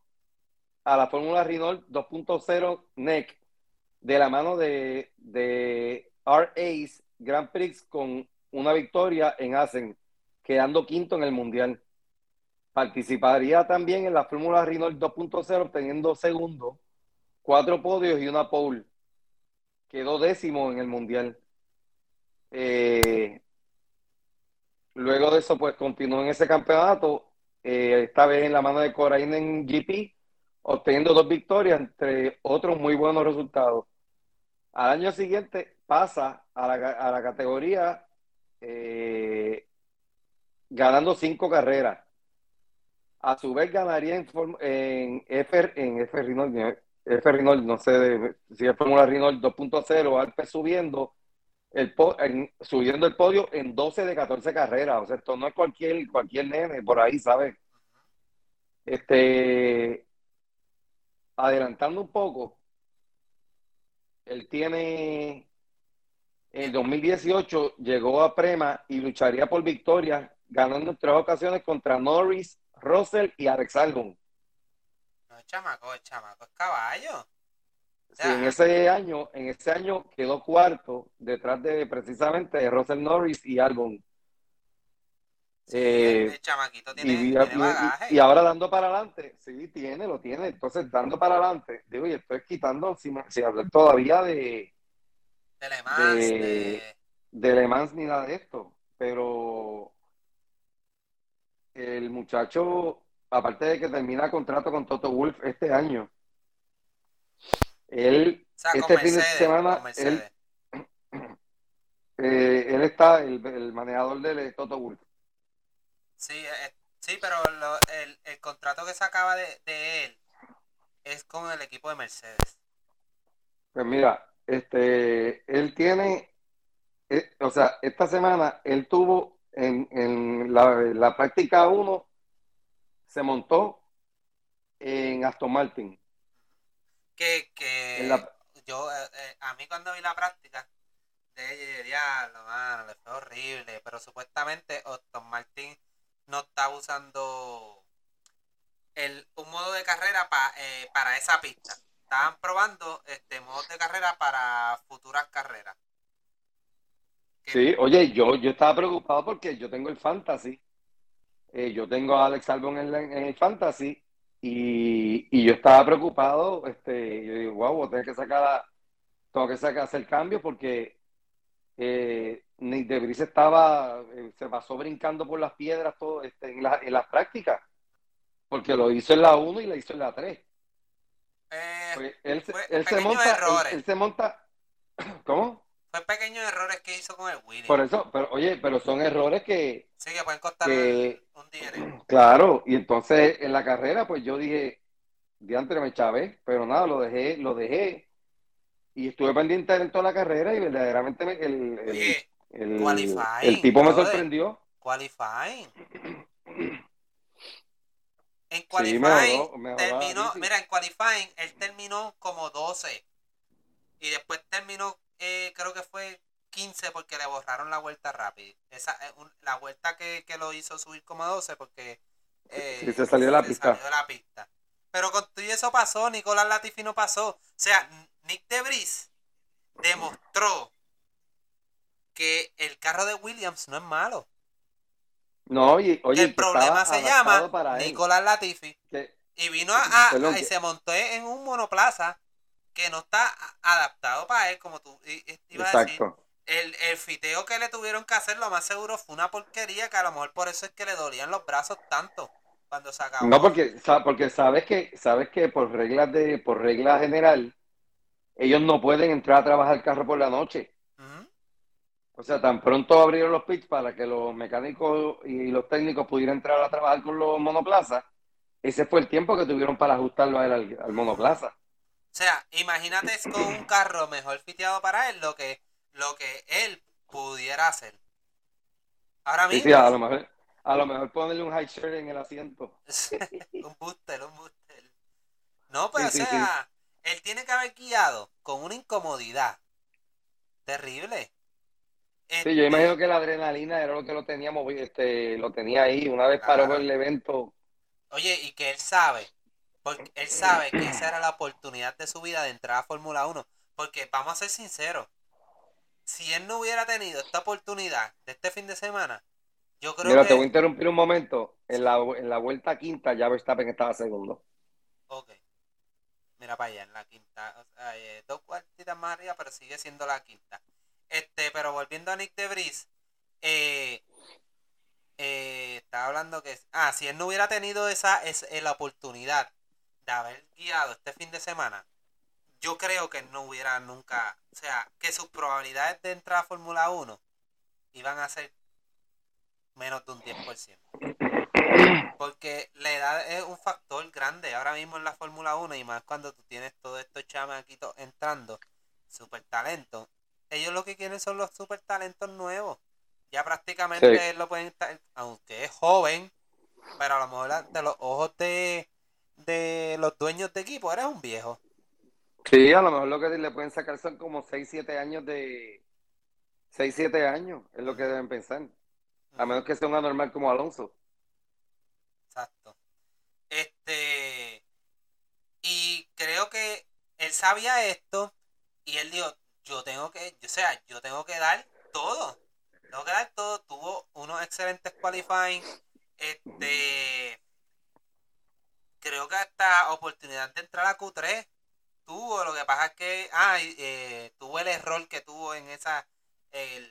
a 0.85 0.95
la 0.95 1.07
Fórmula 1.07 1.43
Renault 1.43 1.85
2.0 1.89 2.83
NEC 2.95 3.37
de 3.99 4.19
la 4.19 4.29
mano 4.29 4.55
de, 4.55 5.11
de 5.17 6.11
R-Ace 6.25 7.03
Grand 7.19 7.49
Prix 7.49 7.81
con 7.83 8.27
una 8.51 8.71
victoria 8.71 9.35
en 9.37 9.55
Assen, 9.55 9.97
quedando 10.43 10.85
quinto 10.85 11.15
en 11.15 11.23
el 11.23 11.31
Mundial. 11.31 11.81
Participaría 12.71 13.65
también 13.67 14.05
en 14.05 14.13
la 14.13 14.25
Fórmula 14.25 14.63
Renault 14.63 14.97
2.0 14.97 15.61
obteniendo 15.61 16.15
segundo, 16.15 16.79
cuatro 17.45 17.81
podios 17.81 18.19
y 18.19 18.27
una 18.27 18.49
pole. 18.49 18.83
Quedó 19.87 20.19
décimo 20.19 20.71
en 20.71 20.79
el 20.79 20.87
Mundial. 20.87 21.37
Eh, 22.51 23.41
luego 24.95 25.31
de 25.31 25.39
eso, 25.39 25.57
pues 25.57 25.75
continuó 25.75 26.21
en 26.21 26.29
ese 26.29 26.47
campeonato, 26.47 27.31
eh, 27.63 28.03
esta 28.05 28.25
vez 28.25 28.45
en 28.45 28.53
la 28.53 28.61
mano 28.61 28.79
de 28.79 28.93
Corainen 28.93 29.65
GP, 29.65 30.15
obteniendo 30.63 31.13
dos 31.13 31.27
victorias, 31.27 31.79
entre 31.79 32.39
otros 32.41 32.79
muy 32.79 32.95
buenos 32.95 33.23
resultados. 33.23 33.85
Al 34.73 34.91
año 34.91 35.11
siguiente 35.11 35.77
pasa 35.85 36.45
a 36.53 36.67
la, 36.67 36.89
a 36.91 37.11
la 37.11 37.23
categoría 37.23 38.05
eh, 38.61 39.67
ganando 40.69 41.15
cinco 41.15 41.49
carreras. 41.49 41.99
A 43.19 43.37
su 43.37 43.53
vez 43.53 43.71
ganaría 43.71 44.15
en, 44.15 44.27
en 44.59 45.25
en 45.27 45.99
F 45.99 46.21
Renault, 46.23 46.77
F 47.05 47.31
Renault, 47.31 47.63
no 47.63 47.77
sé 47.77 47.91
de- 47.91 48.35
si 48.55 48.65
es 48.65 48.75
Fórmula 48.75 49.05
Renault 49.05 49.39
2.0, 49.41 50.19
Alpes 50.19 50.49
subiendo 50.49 51.13
el 51.71 51.93
en- 52.19 52.51
subiendo 52.61 53.05
el 53.05 53.15
podio 53.15 53.47
en 53.51 53.75
12 53.75 54.05
de 54.05 54.15
14 54.15 54.53
carreras. 54.53 55.03
O 55.03 55.07
sea, 55.07 55.17
esto 55.17 55.35
no 55.37 55.47
es 55.47 55.53
cualquier, 55.53 56.07
cualquier 56.09 56.47
nene 56.47 56.81
por 56.83 56.99
ahí, 56.99 57.19
¿sabes? 57.19 57.55
Este, 58.85 60.05
adelantando 61.35 62.01
un 62.01 62.11
poco, 62.11 62.57
él 64.25 64.47
tiene, 64.47 65.49
en 66.51 66.61
el 66.63 66.71
2018 66.71 67.75
llegó 67.77 68.21
a 68.21 68.33
Prema 68.35 68.83
y 68.87 68.99
lucharía 69.01 69.47
por 69.47 69.61
victoria, 69.63 70.31
ganando 70.47 70.91
en 70.91 70.97
tres 70.97 71.13
ocasiones 71.13 71.63
contra 71.63 71.99
Norris, 71.99 72.59
Russell 72.81 73.31
y 73.37 73.47
Alex 73.47 73.75
Albon. 73.75 74.17
Es 75.45 75.51
chamaco, 75.51 75.93
es 75.93 76.01
chamaco, 76.01 76.43
es 76.43 76.49
caballo. 76.55 77.27
Sí, 78.13 78.23
en 78.23 78.43
ese 78.45 78.89
año, 78.89 79.29
en 79.31 79.49
ese 79.49 79.71
año 79.71 80.09
quedó 80.09 80.41
cuarto 80.41 81.11
detrás 81.19 81.61
de 81.61 81.85
precisamente 81.85 82.57
de 82.57 82.69
Russell 82.71 83.03
Norris 83.03 83.45
y 83.45 83.59
Albon. 83.59 84.03
Sí, 85.67 85.77
Eh, 85.77 86.23
el, 86.33 86.41
chamaquito 86.41 86.95
tiene, 86.95 87.11
Y, 87.11 87.31
tiene 87.31 87.57
bagaje. 87.57 88.15
y 88.15 88.19
ahora 88.19 88.41
dando 88.41 88.69
para 88.71 88.87
adelante, 88.87 89.35
sí, 89.39 89.67
tiene, 89.67 90.07
lo 90.07 90.19
tiene. 90.19 90.47
Entonces, 90.47 90.89
dando 90.89 91.19
para 91.19 91.35
adelante, 91.35 91.83
digo, 91.87 92.07
y 92.07 92.13
estoy 92.13 92.43
quitando, 92.43 92.95
si, 92.95 93.13
si 93.29 93.43
hablar 93.43 93.69
todavía 93.69 94.23
de, 94.23 94.73
de 95.59 95.69
Le 95.69 95.83
Mans, 95.83 95.99
de- 95.99 96.37
de- 96.39 96.95
de 97.31 97.53
Le 97.53 97.67
Mans 97.67 97.93
ni 97.93 98.05
nada 98.05 98.25
de 98.25 98.35
esto, 98.35 98.73
pero 98.97 99.91
el 101.75 102.09
muchacho 102.09 103.04
aparte 103.35 103.65
de 103.65 103.79
que 103.79 103.89
termina 103.89 104.31
contrato 104.31 104.71
con 104.71 104.85
Toto 104.85 105.11
Wolf 105.11 105.37
este 105.43 105.73
año, 105.73 106.09
él, 107.87 108.45
O 108.55 108.59
sea, 108.59 108.71
con 108.71 108.81
este 108.81 108.97
fin 108.97 109.15
de 109.15 109.21
semana, 109.23 109.83
eh, 112.17 112.65
él 112.69 112.81
está, 112.81 113.21
el, 113.21 113.45
el 113.45 113.73
manejador 113.73 114.21
de 114.21 114.51
Toto 114.53 114.79
Wolf. 114.79 114.99
Sí, 116.17 116.33
eh, 116.37 116.73
sí, 116.99 117.17
pero 117.19 117.35
lo- 117.59 117.77
el, 118.01 118.17
el 118.23 118.39
contrato 118.39 118.85
que 118.85 118.93
se 118.93 119.03
acaba 119.03 119.35
de, 119.35 119.45
de 119.65 120.05
él 120.05 120.17
es 121.03 121.23
con 121.25 121.51
el 121.51 121.61
equipo 121.61 121.89
de 121.89 121.95
Mercedes. 121.95 122.57
Pues 123.73 123.85
mira, 123.85 124.25
este, 124.47 125.43
él 125.51 125.75
tiene, 125.75 126.33
eh, 127.09 127.31
o 127.41 127.51
sea, 127.51 127.77
esta 127.81 128.07
semana 128.07 128.61
él 128.63 128.87
tuvo 128.87 129.39
en, 129.51 129.87
en 129.91 130.53
la, 130.53 130.75
la 130.81 131.15
práctica 131.17 131.67
1, 131.67 132.07
se 133.15 133.23
montó 133.23 133.79
en 134.77 135.23
Aston 135.23 135.49
Martin. 135.49 135.97
Que, 137.15 137.49
que 137.55 138.01
En 138.01 138.09
la- 138.09 138.29
yo, 138.67 138.91
eh, 138.91 139.09
eh, 139.13 139.37
a 139.39 139.53
mí 139.53 139.65
cuando 139.67 139.93
vi 139.93 140.01
la 140.01 140.13
práctica, 140.13 140.67
de 141.33 141.83
diablo, 141.83 142.43
mano, 142.43 142.87
le 142.87 142.95
fue 142.95 143.13
horrible, 143.13 143.79
pero 143.85 143.99
supuestamente 143.99 144.83
Aston 144.85 145.29
Martin 145.29 145.77
no 146.27 146.39
estaba 146.39 146.75
usando 146.75 147.85
el, 148.95 149.25
un 149.35 149.49
modo 149.49 149.71
de 149.71 149.83
carrera 149.83 150.27
pa- 150.29 150.53
eh, 150.57 150.89
para 150.93 151.15
esa 151.15 151.39
pista. 151.39 151.73
Estaban 152.03 152.37
probando 152.41 153.01
este 153.05 153.39
modos 153.39 153.65
de 153.69 153.77
carrera 153.77 154.17
para 154.17 154.77
futuras 154.89 155.25
carreras. 155.29 155.77
Sí, 157.45 157.75
oye, 157.79 158.11
yo, 158.11 158.35
yo 158.35 158.49
estaba 158.49 158.75
preocupado 158.75 159.23
porque 159.23 159.55
yo 159.55 159.69
tengo 159.69 159.87
el 159.87 159.95
Fantasy. 159.97 160.59
Eh, 161.57 161.71
yo 161.71 161.87
tengo 161.87 162.15
a 162.17 162.25
Alex 162.25 162.49
Albon 162.49 162.77
en, 162.77 162.91
la- 162.91 163.01
en 163.01 163.13
el 163.13 163.33
Fantasy 163.35 164.03
y, 164.41 165.27
y 165.31 165.45
yo 165.45 165.53
estaba 165.53 165.85
preocupado. 165.85 166.67
Este, 166.67 167.25
yo 167.25 167.33
digo, 167.33 167.53
wow, 167.53 167.89
tengo 167.89 168.03
que 168.03 168.13
sacar, 168.13 168.43
a- 168.43 168.65
tengo 169.31 169.47
que 169.47 169.55
sacar, 169.55 169.83
hacer 169.85 170.05
cambio 170.05 170.41
porque 170.41 170.99
eh, 171.77 172.43
Nick 172.57 172.87
de 172.89 172.99
Vries 172.99 173.21
estaba, 173.21 174.01
eh, 174.13 174.31
se 174.37 174.49
pasó 174.49 174.75
brincando 174.77 175.25
por 175.25 175.39
las 175.39 175.53
piedras 175.53 175.95
todo, 175.97 176.23
este, 176.23 176.51
en, 176.51 176.61
la- 176.61 176.81
en 176.83 176.91
las 176.91 177.07
prácticas. 177.07 177.61
Porque 178.49 178.75
lo 178.75 178.91
hizo 178.91 179.13
en 179.13 179.21
la 179.21 179.37
1 179.37 179.61
y 179.61 179.65
lo 179.65 179.75
hizo 179.75 179.93
en 179.93 179.99
la 179.99 180.13
3. 180.13 180.37
eh, 181.51 181.91
Pues 181.95 182.15
él, 182.23 182.43
él 182.69 182.85
se 182.85 182.99
monta, 183.01 183.23
él 183.71 183.83
se 183.85 183.95
monta, 183.95 184.45
¿cómo? 185.23 185.64
Fue 185.95 186.05
pequeños 186.05 186.45
errores 186.45 186.81
que 186.81 186.97
hizo 186.97 187.15
con 187.15 187.31
el 187.31 187.39
Williams. 187.45 187.67
Por 187.67 187.79
eso, 187.81 188.09
pero 188.11 188.29
oye, 188.31 188.57
pero 188.57 188.79
son 188.79 189.01
errores 189.01 189.43
que, 189.43 189.87
Sí, 189.97 190.11
que 190.13 190.23
pueden 190.23 190.39
costar 190.39 190.69
que 190.69 191.21
un 191.35 191.49
dinero. 191.51 192.03
Claro, 192.07 192.63
y 192.65 192.75
entonces 192.75 193.37
en 193.39 193.53
la 193.53 193.63
carrera, 193.63 194.07
pues 194.07 194.23
yo 194.23 194.37
dije, 194.37 194.81
diantre 195.39 195.79
me 195.79 195.93
chavé, 195.93 196.39
pero 196.45 196.65
nada, 196.65 196.85
lo 196.85 196.99
dejé, 196.99 197.37
lo 197.37 197.53
dejé. 197.53 198.07
Y 198.93 199.09
estuve 199.09 199.33
pendiente 199.33 199.73
en 199.75 199.91
toda 199.91 200.03
la 200.05 200.13
carrera 200.13 200.53
y 200.53 200.59
verdaderamente 200.59 201.25
me- 201.25 201.33
el, 201.33 201.79
el, 201.79 201.89
Oye, 201.89 202.27
el- 203.41 203.61
tipo 203.61 203.83
me 203.83 203.93
sorprendió. 203.93 204.59
qualifying. 204.79 205.71
En 208.51 208.61
Sí, 208.61 208.67
qualifying 208.67 209.01
mejoró, 209.01 209.57
mejoró 209.57 209.99
terminó, 209.99 210.33
mira, 210.35 210.57
en 210.59 210.65
qualifying 210.65 211.29
él 211.37 211.53
terminó 211.55 212.15
como 212.19 212.49
12 212.51 213.05
y 213.99 214.09
después 214.11 214.39
terminó, 214.49 214.97
eh, 215.19 215.53
creo 215.55 215.73
que 215.73 215.83
fue 215.83 216.21
15 216.49 216.91
porque 216.91 217.17
le 217.17 217.25
borraron 217.25 217.69
la 217.69 217.77
vuelta 217.79 218.11
rápida. 218.11 218.55
Esa, 218.69 218.91
eh, 219.07 219.13
un- 219.17 219.31
la 219.41 219.55
vuelta 219.57 219.97
que, 219.97 220.23
que 220.25 220.37
lo 220.37 220.53
hizo 220.53 220.77
subir 220.77 221.03
como 221.03 221.23
a 221.23 221.27
12 221.27 221.55
porque 221.55 221.99
eh, 222.49 222.77
Sí, 222.85 222.93
se 222.93 223.05
salió 223.05 223.25
de 223.27 223.31
la 223.31 223.41
se 223.41 223.49
pista. 223.49 223.69
salió 223.75 223.83
de 223.83 223.89
la 223.91 224.07
pista. 224.07 224.47
Pero 224.91 225.11
con 225.11 225.25
todo 225.33 225.45
eso 225.45 225.71
pasó, 225.71 226.09
Nicolás 226.09 226.47
Latifi 226.47 226.83
no 226.83 226.93
pasó. 226.95 227.29
O 227.29 227.39
sea, 227.55 227.89
Nick 228.23 228.47
Debris 228.47 229.09
demostró 229.81 230.71
que 232.13 232.53
el 232.57 232.77
carro 232.79 233.05
de 233.05 233.15
Williams 233.15 233.67
no 233.67 233.77
es 233.77 233.83
malo. 233.83 234.27
No, 235.47 235.79
y 235.79 235.99
oye, 236.03 236.23
el 236.23 236.35
problema 236.35 236.85
se 236.85 237.01
llama. 237.03 237.49
Nicolás 237.77 238.23
Latifi. 238.23 238.77
Que- 238.89 239.15
Y 239.35 239.49
vino 239.49 239.73
a, 239.73 239.83
a- 239.83 240.11
Perdón, 240.11 240.33
y 240.35 240.39
que- 240.39 240.45
se 240.45 240.59
montó 240.59 240.93
en 240.93 241.25
un 241.25 241.43
monoplaza 241.43 242.17
que 242.75 242.89
no 242.91 242.99
está 242.99 243.33
adaptado 243.63 244.27
para 244.27 244.51
él, 244.51 244.59
como 244.59 244.79
tú 244.81 244.99
ibas 245.49 245.73
a 245.73 245.85
decir. 245.85 245.99
El, 246.45 246.75
el 246.89 246.97
fiteo 246.97 247.43
que 247.45 247.57
le 247.57 247.69
tuvieron 247.69 248.03
que 248.03 248.13
hacer, 248.13 248.37
lo 248.37 248.51
más 248.51 248.63
seguro, 248.65 248.99
fue 248.99 249.15
una 249.15 249.31
porquería, 249.31 249.89
que 249.89 249.97
a 249.97 250.03
lo 250.03 250.11
mejor 250.11 250.31
por 250.33 250.47
eso 250.47 250.67
es 250.67 250.71
que 250.73 250.85
le 250.85 250.95
dolían 250.95 251.31
los 251.31 251.43
brazos 251.43 251.79
tanto 251.89 252.29
cuando 252.69 252.91
se 252.91 253.01
acabó. 253.03 253.25
No, 253.25 253.41
porque, 253.41 253.75
porque 254.03 254.29
sabes 254.29 254.63
que, 254.65 254.95
sabes 254.95 255.29
que 255.29 255.49
por 255.49 255.71
reglas 255.71 256.11
de, 256.11 256.37
por 256.37 256.61
regla 256.61 256.99
general, 256.99 257.55
ellos 258.35 258.61
no 258.61 258.79
pueden 258.79 259.09
entrar 259.09 259.39
a 259.39 259.43
trabajar 259.43 259.75
el 259.77 259.83
carro 259.83 260.05
por 260.05 260.19
la 260.19 260.29
noche. 260.29 260.71
O 262.17 262.23
sea, 262.23 262.39
tan 262.39 262.61
pronto 262.61 263.01
abrieron 263.01 263.31
los 263.31 263.43
pits 263.43 263.67
para 263.67 263.93
que 263.93 264.05
los 264.05 264.33
mecánicos 264.33 265.17
y 265.25 265.47
los 265.47 265.67
técnicos 265.67 266.07
pudieran 266.07 266.37
entrar 266.37 266.61
a 266.61 266.69
trabajar 266.69 267.03
con 267.03 267.19
los 267.19 267.39
monoplazas, 267.39 268.05
ese 268.61 268.85
fue 268.85 269.01
el 269.01 269.09
tiempo 269.09 269.37
que 269.37 269.45
tuvieron 269.45 269.77
para 269.77 269.95
ajustarlo 269.95 270.39
a 270.39 270.45
él 270.45 270.53
al, 270.53 270.79
al 270.81 270.93
monoplaza. 270.93 271.53
O 272.15 272.17
sea, 272.17 272.47
imagínate 272.51 273.27
con 273.27 273.43
un 273.45 273.63
carro 273.63 274.07
mejor 274.07 274.39
fiteado 274.39 274.81
para 274.81 275.09
él 275.11 275.19
lo 275.21 275.35
que, 275.35 275.61
lo 275.93 276.15
que 276.15 276.43
él 276.47 276.81
pudiera 277.11 277.67
hacer. 277.67 277.99
Ahora 279.25 279.47
mismo, 279.47 279.69
sí, 279.69 279.73
a 279.73 279.89
lo 279.89 279.99
mejor, 279.99 280.27
a 280.63 280.75
lo 280.77 280.85
mejor 280.85 281.11
ponerle 281.11 281.43
un 281.43 281.51
high 281.51 281.65
shirt 281.67 281.93
en 281.93 282.09
el 282.09 282.17
asiento. 282.17 282.71
un 283.61 283.75
booster, 283.79 284.23
un 284.23 284.35
booster. 284.35 284.91
No, 285.69 285.91
pues, 285.91 286.05
Sí, 286.13 286.21
o 286.21 286.25
sea, 286.25 286.69
él 287.03 287.21
tiene 287.21 287.45
que 287.45 287.51
haber 287.53 287.73
guiado 287.75 288.31
con 288.43 288.63
una 288.63 288.75
incomodidad 288.75 289.59
terrible. 290.65 291.31
Sí, 292.29 292.49
Este, 292.49 292.55
yo 292.55 292.63
imagino 292.65 292.95
que 292.97 293.07
la 293.07 293.17
adrenalina 293.17 293.81
era 293.81 293.93
lo 293.93 294.05
que 294.05 294.13
lo 294.13 294.25
tenía 294.25 294.51
movi- 294.51 294.77
este, 294.79 295.37
lo 295.37 295.51
tenía 295.51 295.83
ahí. 295.83 296.07
Una 296.07 296.27
vez 296.27 296.41
paró 296.45 296.67
por 296.67 296.79
el 296.79 296.89
evento, 296.91 297.53
Oye, 298.09 298.39
y 298.41 298.51
que 298.53 298.71
él 298.71 298.77
sabe, 298.79 299.27
porque 299.85 300.11
él 300.15 300.27
sabe 300.27 300.71
que 300.71 300.79
esa 300.79 301.09
era 301.09 301.19
la 301.19 301.29
oportunidad 301.29 301.95
de 301.95 302.07
su 302.07 302.19
vida 302.19 302.41
de 302.41 302.49
entrar 302.49 302.79
a 302.79 302.83
Fórmula 302.83 303.27
1. 303.27 303.45
Porque 303.75 304.09
vamos 304.11 304.33
a 304.33 304.35
ser 304.35 304.49
sinceros, 304.49 305.07
si 306.05 306.33
él 306.33 306.47
no 306.47 306.57
hubiera 306.57 306.87
tenido 306.87 307.21
esta 307.21 307.39
oportunidad 307.39 308.15
de 308.25 308.31
este 308.31 308.49
fin 308.49 308.65
de 308.65 308.75
semana, 308.75 309.23
yo 309.79 309.95
creo 309.95 310.09
mira, 310.09 310.23
que... 310.23 310.29
te 310.29 310.33
voy 310.33 310.41
a 310.41 310.47
interrumpir 310.47 310.87
un 310.87 310.95
momento. 310.95 311.57
En 311.67 311.83
la, 311.83 311.97
en 311.97 312.27
la 312.27 312.39
vuelta 312.39 312.79
quinta 312.79 313.13
ya 313.13 313.29
Verstappen 313.29 313.69
estaba 313.69 313.93
segundo. 313.93 314.43
Ok. 315.05 315.29
Mira 316.39 316.57
para 316.57 316.71
allá, 316.71 316.81
en 316.81 316.93
la 316.93 317.05
quinta. 317.05 317.55
o 317.59 317.73
sea, 317.75 317.95
eh, 317.95 318.23
dos 318.27 318.41
cuartitas 318.41 318.97
más 318.97 319.13
arriba, 319.13 319.35
pero 319.37 319.51
sigue 319.51 319.77
siendo 319.77 320.07
la 320.07 320.19
quinta. 320.23 320.63
Este, 321.09 321.51
pero 321.51 321.73
volviendo 321.73 322.11
a 322.11 322.15
Nick 322.15 322.33
de 322.33 322.47
Vries, 322.47 322.87
eh, 323.43 324.03
eh, 325.19 325.77
estaba 325.77 326.07
hablando 326.07 326.41
que. 326.41 326.57
Ah, 326.71 326.91
si 326.91 327.07
él 327.07 327.19
no 327.19 327.27
hubiera 327.27 327.47
tenido 327.47 327.87
esa, 327.87 328.23
es, 328.23 328.47
eh, 328.49 328.61
la 328.61 328.71
oportunidad 328.71 329.51
de 330.05 330.11
haber 330.11 330.45
guiado 330.55 330.93
este 330.93 331.13
fin 331.13 331.31
de 331.31 331.39
semana, 331.39 331.85
yo 332.61 332.77
creo 332.77 333.09
que 333.09 333.21
no 333.23 333.41
hubiera 333.43 333.79
nunca. 333.79 334.37
O 334.51 334.55
sea, 334.55 334.89
que 334.99 335.11
sus 335.11 335.27
probabilidades 335.27 336.01
de 336.01 336.11
entrar 336.11 336.39
a 336.39 336.43
Fórmula 336.43 336.89
1 336.89 337.19
iban 337.93 338.19
a 338.19 338.29
ser 338.29 338.51
menos 339.75 340.05
de 340.05 340.11
un 340.13 340.21
10%. 340.21 342.15
Porque 342.17 342.71
la 342.75 342.91
edad 342.91 343.31
es 343.31 343.43
un 343.43 343.57
factor 343.57 344.09
grande 344.11 344.55
ahora 344.55 344.73
mismo 344.73 344.97
en 344.97 345.03
la 345.03 345.13
Fórmula 345.13 345.55
1 345.57 345.75
y 345.75 345.83
más 345.83 346.03
cuando 346.03 346.33
tú 346.33 346.43
tienes 346.43 346.73
todos 346.81 346.99
estos 346.99 347.27
chamaquitos 347.27 347.93
entrando, 347.97 348.59
super 349.07 349.43
talento. 349.43 350.09
Ellos 350.49 350.73
lo 350.73 350.85
que 350.85 350.95
quieren 350.95 351.19
son 351.19 351.37
los 351.37 351.51
super 351.51 351.79
talentos 351.79 352.29
nuevos. 352.29 352.77
Ya 353.31 353.43
prácticamente 353.43 354.31
Sí. 354.31 354.37
lo 354.37 354.47
pueden 354.47 354.67
estar, 354.67 354.99
aunque 355.15 355.65
es 355.65 355.71
joven, 355.71 356.31
pero 356.97 357.15
a 357.15 357.19
lo 357.19 357.27
mejor 357.27 357.51
ante 357.51 357.81
los 357.81 357.95
ojos 357.99 358.31
de, 358.37 358.89
de 359.37 359.97
los 359.99 360.17
dueños 360.17 360.53
de 360.53 360.61
equipo 360.61 360.91
eres 360.91 361.05
un 361.05 361.21
viejo. 361.21 361.59
Sí, 362.45 362.73
a 362.73 362.81
lo 362.81 362.91
mejor 362.91 363.07
lo 363.07 363.19
que 363.19 363.29
le 363.29 363.51
pueden 363.51 363.71
sacar 363.71 363.97
son 363.97 364.17
como 364.17 364.43
6, 364.43 364.67
7 364.69 364.97
años 364.99 365.25
de... 365.25 365.83
6, 366.71 366.93
7 366.95 367.27
años 367.27 367.63
es 367.73 367.83
lo 367.83 367.95
que 367.95 368.03
deben 368.03 368.27
pensar. 368.27 368.61
A 369.37 369.45
menos 369.45 369.65
que 369.65 369.75
sea 369.75 369.87
un 369.87 369.95
anormal 369.95 370.31
como 370.31 370.49
Alonso. 370.49 370.93
Exacto. 372.27 372.77
Este. 373.49 374.63
Y 375.61 376.07
creo 376.15 376.49
que 376.49 376.85
él 377.17 377.31
sabía 377.31 377.85
esto 377.87 378.33
y 378.83 378.97
él 378.97 379.09
dijo, 379.11 379.27
yo 379.63 379.83
tengo 379.83 380.11
que, 380.11 380.37
o 380.43 380.47
sea, 380.47 380.81
yo 380.87 381.01
tengo 381.01 381.25
que 381.25 381.37
dar 381.39 381.65
todo. 381.91 382.37
Tengo 382.89 383.03
que 383.03 383.11
dar 383.11 383.31
todo. 383.35 383.59
Tuvo 383.61 384.07
unos 384.13 384.41
excelentes 384.43 384.93
qualifying. 385.01 385.63
Este. 386.17 387.39
Creo 389.05 389.27
que 389.29 389.35
hasta 389.37 389.91
oportunidad 389.93 390.53
de 390.53 390.61
entrar 390.61 390.85
a 390.87 390.97
Q3 390.97 391.47
tuvo. 392.05 392.43
Lo 392.45 392.53
que 392.55 392.65
pasa 392.65 392.87
es 392.87 392.93
que, 392.95 393.29
ah, 393.33 393.57
eh, 393.61 394.33
tuvo 394.39 394.59
el 394.59 394.67
error 394.67 395.07
que 395.07 395.21
tuvo 395.21 395.53
en 395.55 395.69
esa, 395.69 396.07
el, 396.51 396.85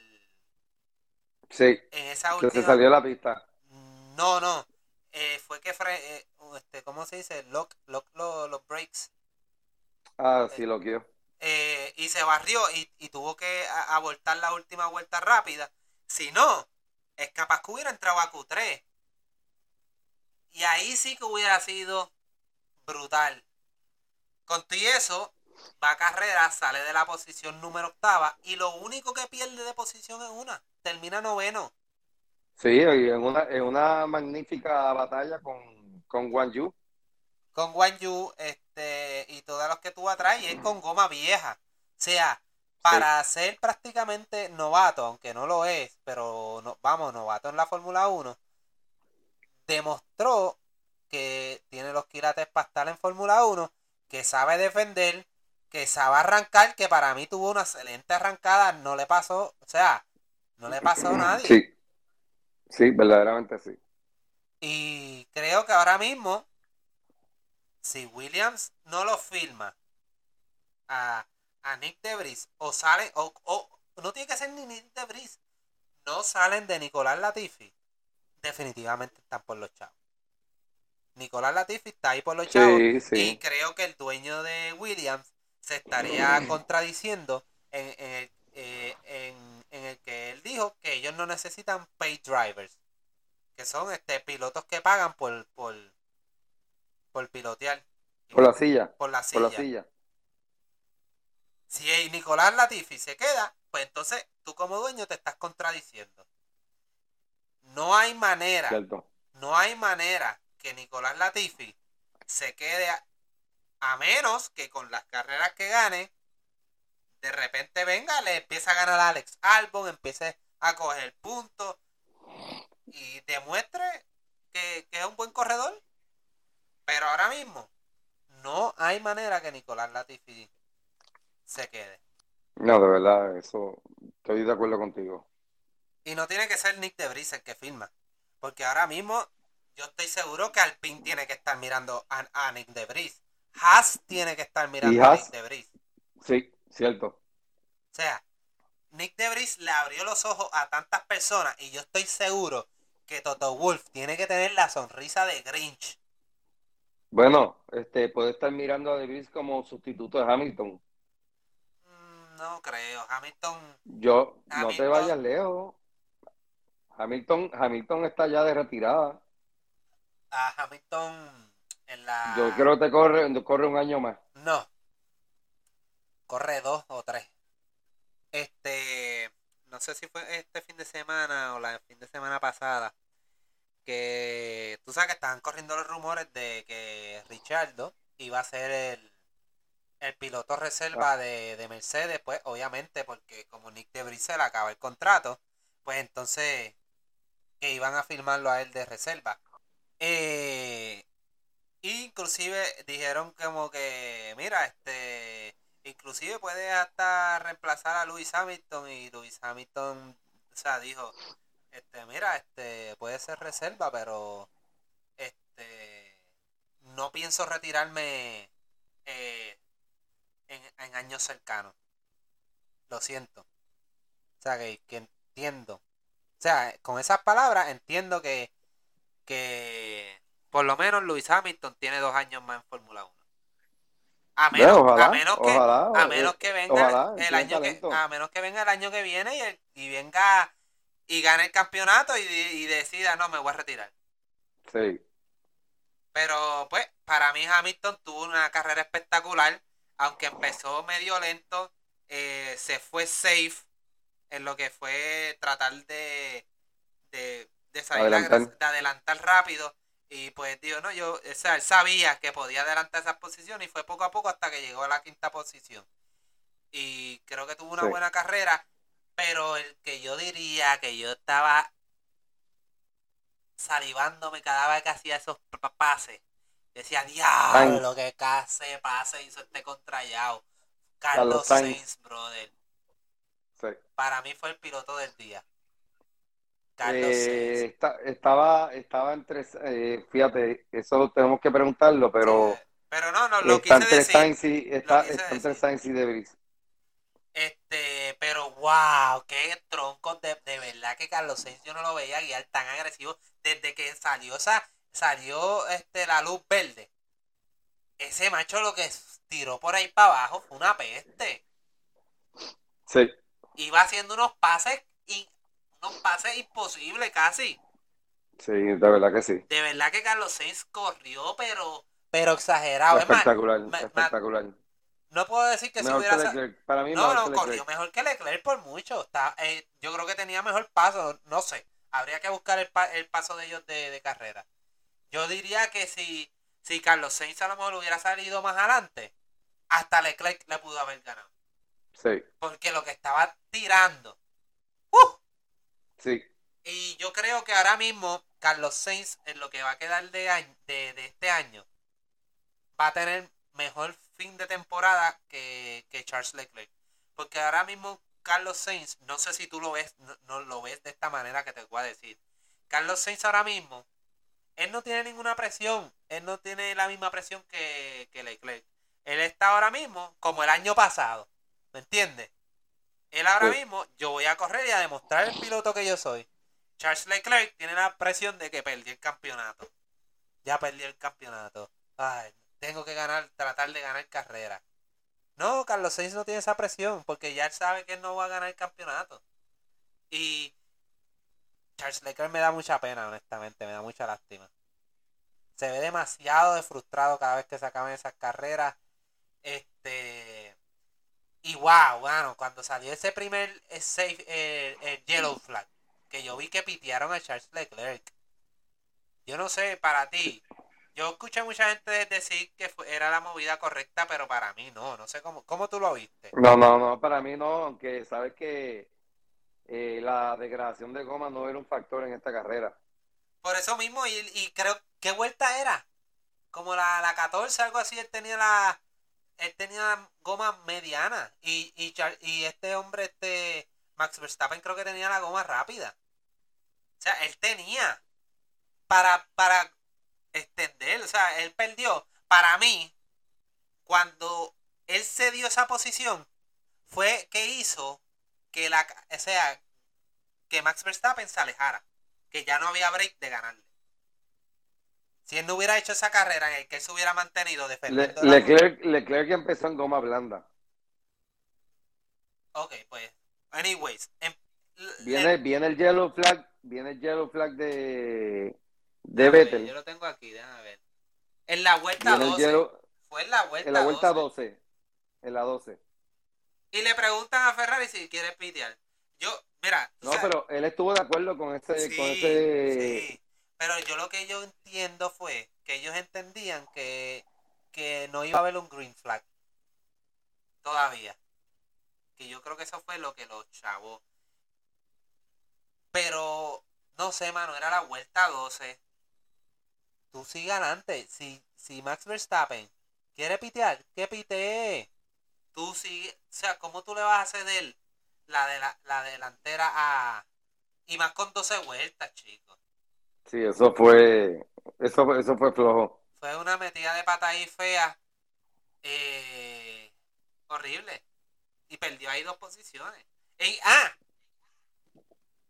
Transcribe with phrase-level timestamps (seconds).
[1.51, 3.45] Sí, en esa que se última salió la pista.
[4.17, 4.67] no, no.
[5.13, 7.43] eh, fue que, fre eh, este, ¿cómo se dice?
[7.45, 9.11] Lock, lock los breaks.
[10.19, 11.05] Ah, sí, lo quiero.
[11.41, 15.71] Eh, y se barrió y, y tuvo que abortar la última vuelta rápida.
[16.07, 16.69] Si no,
[17.17, 18.83] es capaz que hubiera entrado a Q3.
[20.55, 22.11] Y ahí sí que hubiera sido
[22.87, 23.45] brutal.
[24.45, 25.35] Con eso,
[25.83, 30.23] va carrera, sale de la posición número octava y lo único que pierde de posición
[30.23, 30.63] es una.
[30.83, 31.73] Termina noveno.
[32.57, 36.73] Sí, en una, en una magnífica batalla con, con Guan Yu.
[37.53, 41.59] Con Guan Yu, este, y todos los que tuvo atrás, y es con goma vieja.
[41.61, 42.41] O sea,
[42.81, 48.07] para ser prácticamente novato, aunque no lo es, pero no, vamos, novato en la Fórmula
[48.09, 48.37] 1,
[49.67, 50.59] demostró
[51.09, 53.73] que tiene los quilates para estar en Fórmula 1,
[54.09, 55.27] que sabe defender,
[55.69, 60.07] que sabe arrancar, que para mí tuvo una excelente arrancada, no le pasó, o sea,
[60.59, 61.47] no le pasó a nadie.
[61.47, 61.75] Sí,
[62.71, 63.79] sí, verdaderamente sí.
[64.61, 66.47] Y creo que ahora mismo,
[67.83, 69.77] si Williams no lo filma
[70.89, 71.27] a,
[71.63, 73.69] a Nick Debris, o sale, o, o
[74.03, 75.41] no tiene que ser ni Nick Debris,
[76.07, 77.74] no salen de Nicolás Latifi,
[78.45, 79.97] definitivamente están por los chavos.
[81.17, 82.81] Nicolás Latifi está ahí por los chavos.
[83.13, 90.43] Y creo que el dueño de Williams se estaría contradiciendo eh, en, el que él
[90.43, 92.79] dijo que ellos no necesitan pay drivers.
[93.57, 95.75] Que son este pilotos que pagan por, por,
[97.13, 97.83] por pilotear.
[98.31, 98.93] Por la silla.
[98.97, 99.41] Por la silla.
[99.41, 99.87] Por la silla.
[101.69, 106.27] Si Nicolás Latifi se queda, pues entonces tú como dueño te estás contradiciendo.
[107.75, 108.71] No hay manera.
[109.35, 111.77] No hay manera que Nicolás Latifi
[112.27, 112.89] se quede
[113.81, 116.11] a, menos que con las carreras que gane,
[117.21, 121.77] de repente venga, le empieza a ganar a Alex Albon, empiece a coger puntos
[122.87, 123.85] y demuestre
[124.53, 125.83] que, que es un buen corredor.
[126.87, 127.69] Pero ahora mismo
[128.43, 130.51] no hay manera que Nicolás Latifi
[131.45, 132.01] se quede.
[132.57, 133.83] No, de verdad, eso
[134.19, 135.27] estoy de acuerdo contigo.
[136.05, 137.91] Y no tiene que ser Nick de el que firma.
[138.41, 139.27] Porque ahora mismo
[139.75, 143.23] yo estoy seguro que Alpine tiene que estar mirando a, Nick de Vries.
[143.55, 145.71] Haas tiene que estar mirando a Nick de Vries.
[146.23, 147.07] Sí, cierto.
[147.07, 148.23] O sea,
[148.91, 152.69] Nick de Vries le abrió los ojos a tantas personas y yo estoy seguro
[153.07, 155.99] que Toto Wolf tiene que tener la sonrisa de Grinch.
[157.11, 160.81] Bueno, este puede estar mirando a De como sustituto de Hamilton.
[161.85, 163.77] Mm, no creo, Hamilton.
[163.85, 165.75] Yo, no te vayas lejos.
[166.97, 169.21] Hamilton, Hamilton está ya de retirada
[170.35, 171.53] a Hamilton
[171.87, 172.35] en la.
[172.37, 174.19] Yo creo que te corre, corre un año más.
[174.35, 174.69] No.
[176.27, 177.29] Corre dos o tres.
[178.33, 179.31] Este.
[179.69, 182.95] No sé si fue este fin de semana o la fin de semana pasada.
[183.85, 189.13] Que tú sabes que estaban corriendo los rumores de que Richardo iba a ser el,
[190.01, 191.17] el piloto reserva ah.
[191.19, 195.39] de, de, Mercedes, pues obviamente porque como Nick de Brisel acaba el contrato,
[195.83, 196.75] pues entonces
[197.65, 199.41] que iban a firmarlo a él de reserva.
[199.99, 201.03] Eh,
[201.83, 209.39] inclusive dijeron como que, mira, este, inclusive puede hasta reemplazar a Luis Hamilton y Luis
[209.43, 210.17] Hamilton,
[210.53, 211.11] o sea, dijo,
[211.73, 214.51] este, mira, este, puede ser reserva, pero,
[215.17, 216.21] este,
[216.97, 218.51] no pienso retirarme
[219.07, 219.59] eh,
[220.49, 221.75] en, años cercanos.
[222.91, 223.43] Lo siento.
[223.43, 225.81] O sea, que entiendo.
[226.45, 228.53] O sea, con esas palabras entiendo que
[229.25, 233.15] que por lo menos Luis Hamilton tiene dos años más en Fórmula 1.
[234.37, 238.43] A menos, a menos que, a menos que venga el año que, a menos que
[238.43, 240.55] venga el año que viene y, venga
[241.07, 243.91] y gane el campeonato y, decida no me voy a retirar.
[244.71, 245.03] Sí.
[246.13, 249.63] Pero pues, para mí Hamilton tuvo una carrera espectacular,
[249.97, 251.73] aunque empezó medio lento,
[252.11, 253.65] eh, se fue safe
[254.37, 256.47] en lo que fue tratar de,
[257.13, 258.59] de de salir adelantar.
[258.59, 259.75] de adelantar rápido.
[260.09, 263.69] Y pues digo, no, yo, o sea, él sabía que podía adelantar esa posición y
[263.69, 265.85] fue poco a poco hasta que llegó a la quinta posición.
[266.71, 268.67] Y creo que tuvo una buena carrera,
[269.15, 271.73] pero el que yo diría que yo estaba
[273.57, 275.39] salivándome cada vez que hacía esos
[275.77, 276.21] pases.
[276.75, 280.45] Decía, diablo, que case pase hizo este contrallado.
[280.99, 282.53] Carlos, Sainz, brother.
[283.95, 285.45] Para mí fue el piloto del día.
[286.93, 292.59] Eh, estaba, estaba entre, eh, fíjate, eso tenemos que preguntarlo, pero...
[292.89, 294.75] pero no, no, lo quise entre decir.
[294.75, 296.37] está, entre Sainz y Debris.
[297.33, 302.21] Este, pero wow, qué tronco, de, de verdad que Carlos Sainz yo no lo veía
[302.21, 304.63] guiar tan agresivo desde que salió esa,
[304.93, 306.91] salió este, la luz verde,
[307.99, 308.89] ese macho lo que
[309.29, 311.45] tiró por ahí para abajo fue una peste.
[312.87, 313.11] Sí.
[313.57, 315.29] Iba haciendo unos pases y
[315.81, 317.61] unos pases imposibles casi.
[318.39, 319.45] Sí, de verdad que sí.
[319.49, 322.99] De verdad que Carlos Sainz corrió, pero, pero exagerado.
[322.99, 324.45] Es más, Espectacular, espectacular.
[325.11, 326.65] no puedo decir que si Mejor hubiera que Leclerc.
[326.65, 327.41] Para mí, No, mejor no, que Leclerc.
[327.41, 329.03] corrió mejor que Leclerc por mucho.
[329.03, 331.67] Está, eh, yo creo que tenía mejor paso, no sé.
[331.91, 334.47] Habría que buscar el, pa- el paso de ellos de, de carrera.
[335.13, 339.15] Yo diría que si, si Carlos Sainz a lo mejor hubiera salido más adelante,
[339.71, 341.31] hasta Leclerc le pudo haber ganado.
[341.95, 344.17] Sí, Porque lo que estaba tirando.
[344.93, 345.19] ¡uh!
[345.99, 346.23] sí.
[346.65, 350.29] Y yo creo que ahora mismo Carlos Sainz, en lo que va a quedar de,
[350.29, 351.65] año- de, de este año,
[352.81, 356.71] va a tener mejor fin de temporada que, que Charles Leclerc.
[357.15, 360.83] Porque ahora mismo Carlos Sainz, no sé si tú lo ves, no, no lo ves
[360.83, 362.19] de esta manera que te voy a decir.
[362.69, 363.87] Carlos Sainz ahora mismo,
[364.57, 365.93] él no tiene ninguna presión.
[366.09, 368.65] Él no tiene la misma presión que, que Leclerc.
[369.05, 371.29] Él está ahora mismo como el año pasado.
[371.75, 372.31] ¿Me entiendes?
[373.11, 373.59] Él ahora Sí.
[373.59, 376.27] mismo, yo voy a correr y a demostrar el piloto que yo soy.
[376.79, 379.69] Charles Leclerc tiene la presión de que perdí el campeonato.
[380.45, 381.71] Ya perdí el campeonato.
[381.97, 384.63] Ay, tengo que ganar, tratar de ganar carrera.
[385.37, 388.27] No, Carlos Sainz no tiene esa presión porque ya él sabe que él no va
[388.27, 389.21] a ganar el campeonato.
[390.11, 390.55] Y
[391.77, 394.49] Charles Leclerc me da mucha pena, honestamente, me da mucha lástima.
[395.57, 398.77] Se ve demasiado de frustrado cada vez que se acaban esas carreras.
[399.43, 400.54] Este.
[401.45, 405.65] Y wow, bueno, cuando salió ese primer eh, safe, eh, eh, yellow flag,
[406.09, 408.03] que yo vi que pitearon a Charles Leclerc.
[409.27, 410.43] Yo no sé, para ti,
[410.95, 414.97] yo escuché mucha gente decir que fue- era la movida correcta, pero para mí no,
[414.97, 416.31] no sé cómo, cómo tú lo viste.
[416.33, 418.89] No, no, no, para mí no, aunque sabes que
[419.67, 422.77] eh, la degradación de goma no era un factor en esta carrera.
[423.43, 425.87] Por eso mismo, y, y creo, ¿qué vuelta era?
[426.51, 428.81] Como la, la 14, algo así, él tenía la,
[429.39, 434.85] él tenía goma mediana, y, y, Char- y este hombre, este, Max Verstappen creo que
[434.85, 435.97] tenía la goma rápida.
[436.99, 438.03] O sea, él tenía
[438.87, 439.73] para, para
[440.33, 442.07] extender, o sea, él perdió.
[442.29, 442.95] Para mí,
[443.85, 446.27] cuando él se dio esa posición,
[446.89, 448.03] fue que hizo
[448.51, 449.61] que la, o sea,
[450.49, 451.85] que Max Verstappen se alejara,
[452.31, 453.65] que ya no había break de ganarle.
[455.25, 457.75] Si él no hubiera hecho esa carrera en el que él se hubiera mantenido Le-
[457.75, 460.47] defendiendo la- Leclerc, Leclerc empezó en goma blanda.
[462.53, 463.11] Ok, pues,
[463.51, 464.35] anyways, em-
[465.05, 468.57] Viene, le- viene el yellow flag, viene el yellow flag de,
[469.05, 469.67] de ver, Vettel.
[469.67, 470.81] Yo lo tengo aquí, déjame ver.
[471.47, 472.43] En la vuelta Viene el 12.
[472.43, 474.43] yellow, Fue en la vuelta, en la vuelta 12.
[474.43, 474.61] 12.
[475.23, 475.79] En la 12.
[476.73, 478.77] Y le preguntan a Ferrari si quiere pitear.
[479.21, 479.31] Yo,
[479.63, 483.21] mira, No, sabes- pero él estuvo de acuerdo con ese, sí, con ese, sí.
[483.57, 487.25] Pero yo lo que yo entiendo fue que ellos entendían que,
[487.73, 489.23] que no iba a haber un green flag.
[490.63, 491.17] Todavía.
[492.17, 494.03] Que yo creo que eso fue lo que los chavos.
[495.93, 496.65] Pero,
[496.97, 498.81] no sé, mano, era la vuelta 12.
[500.11, 501.07] Tú sigue adelante.
[501.09, 502.69] Si, si Max Verstappen
[503.15, 504.91] quiere pitear, que pitee.
[505.53, 507.77] Tú sigue, o sea, ¿cómo tú le vas a ceder
[508.27, 510.27] la, de la, la delantera a...
[510.87, 512.59] Y más con 12 vueltas, chicos.
[513.27, 514.47] Sí, eso fue,
[514.79, 516.01] eso, eso fue flojo.
[516.19, 517.99] Fue una metida de pata ahí fea.
[518.83, 519.93] eh,
[520.49, 521.05] horrible.
[521.69, 523.07] Y perdió ahí dos posiciones.
[523.41, 523.93] Y, ah,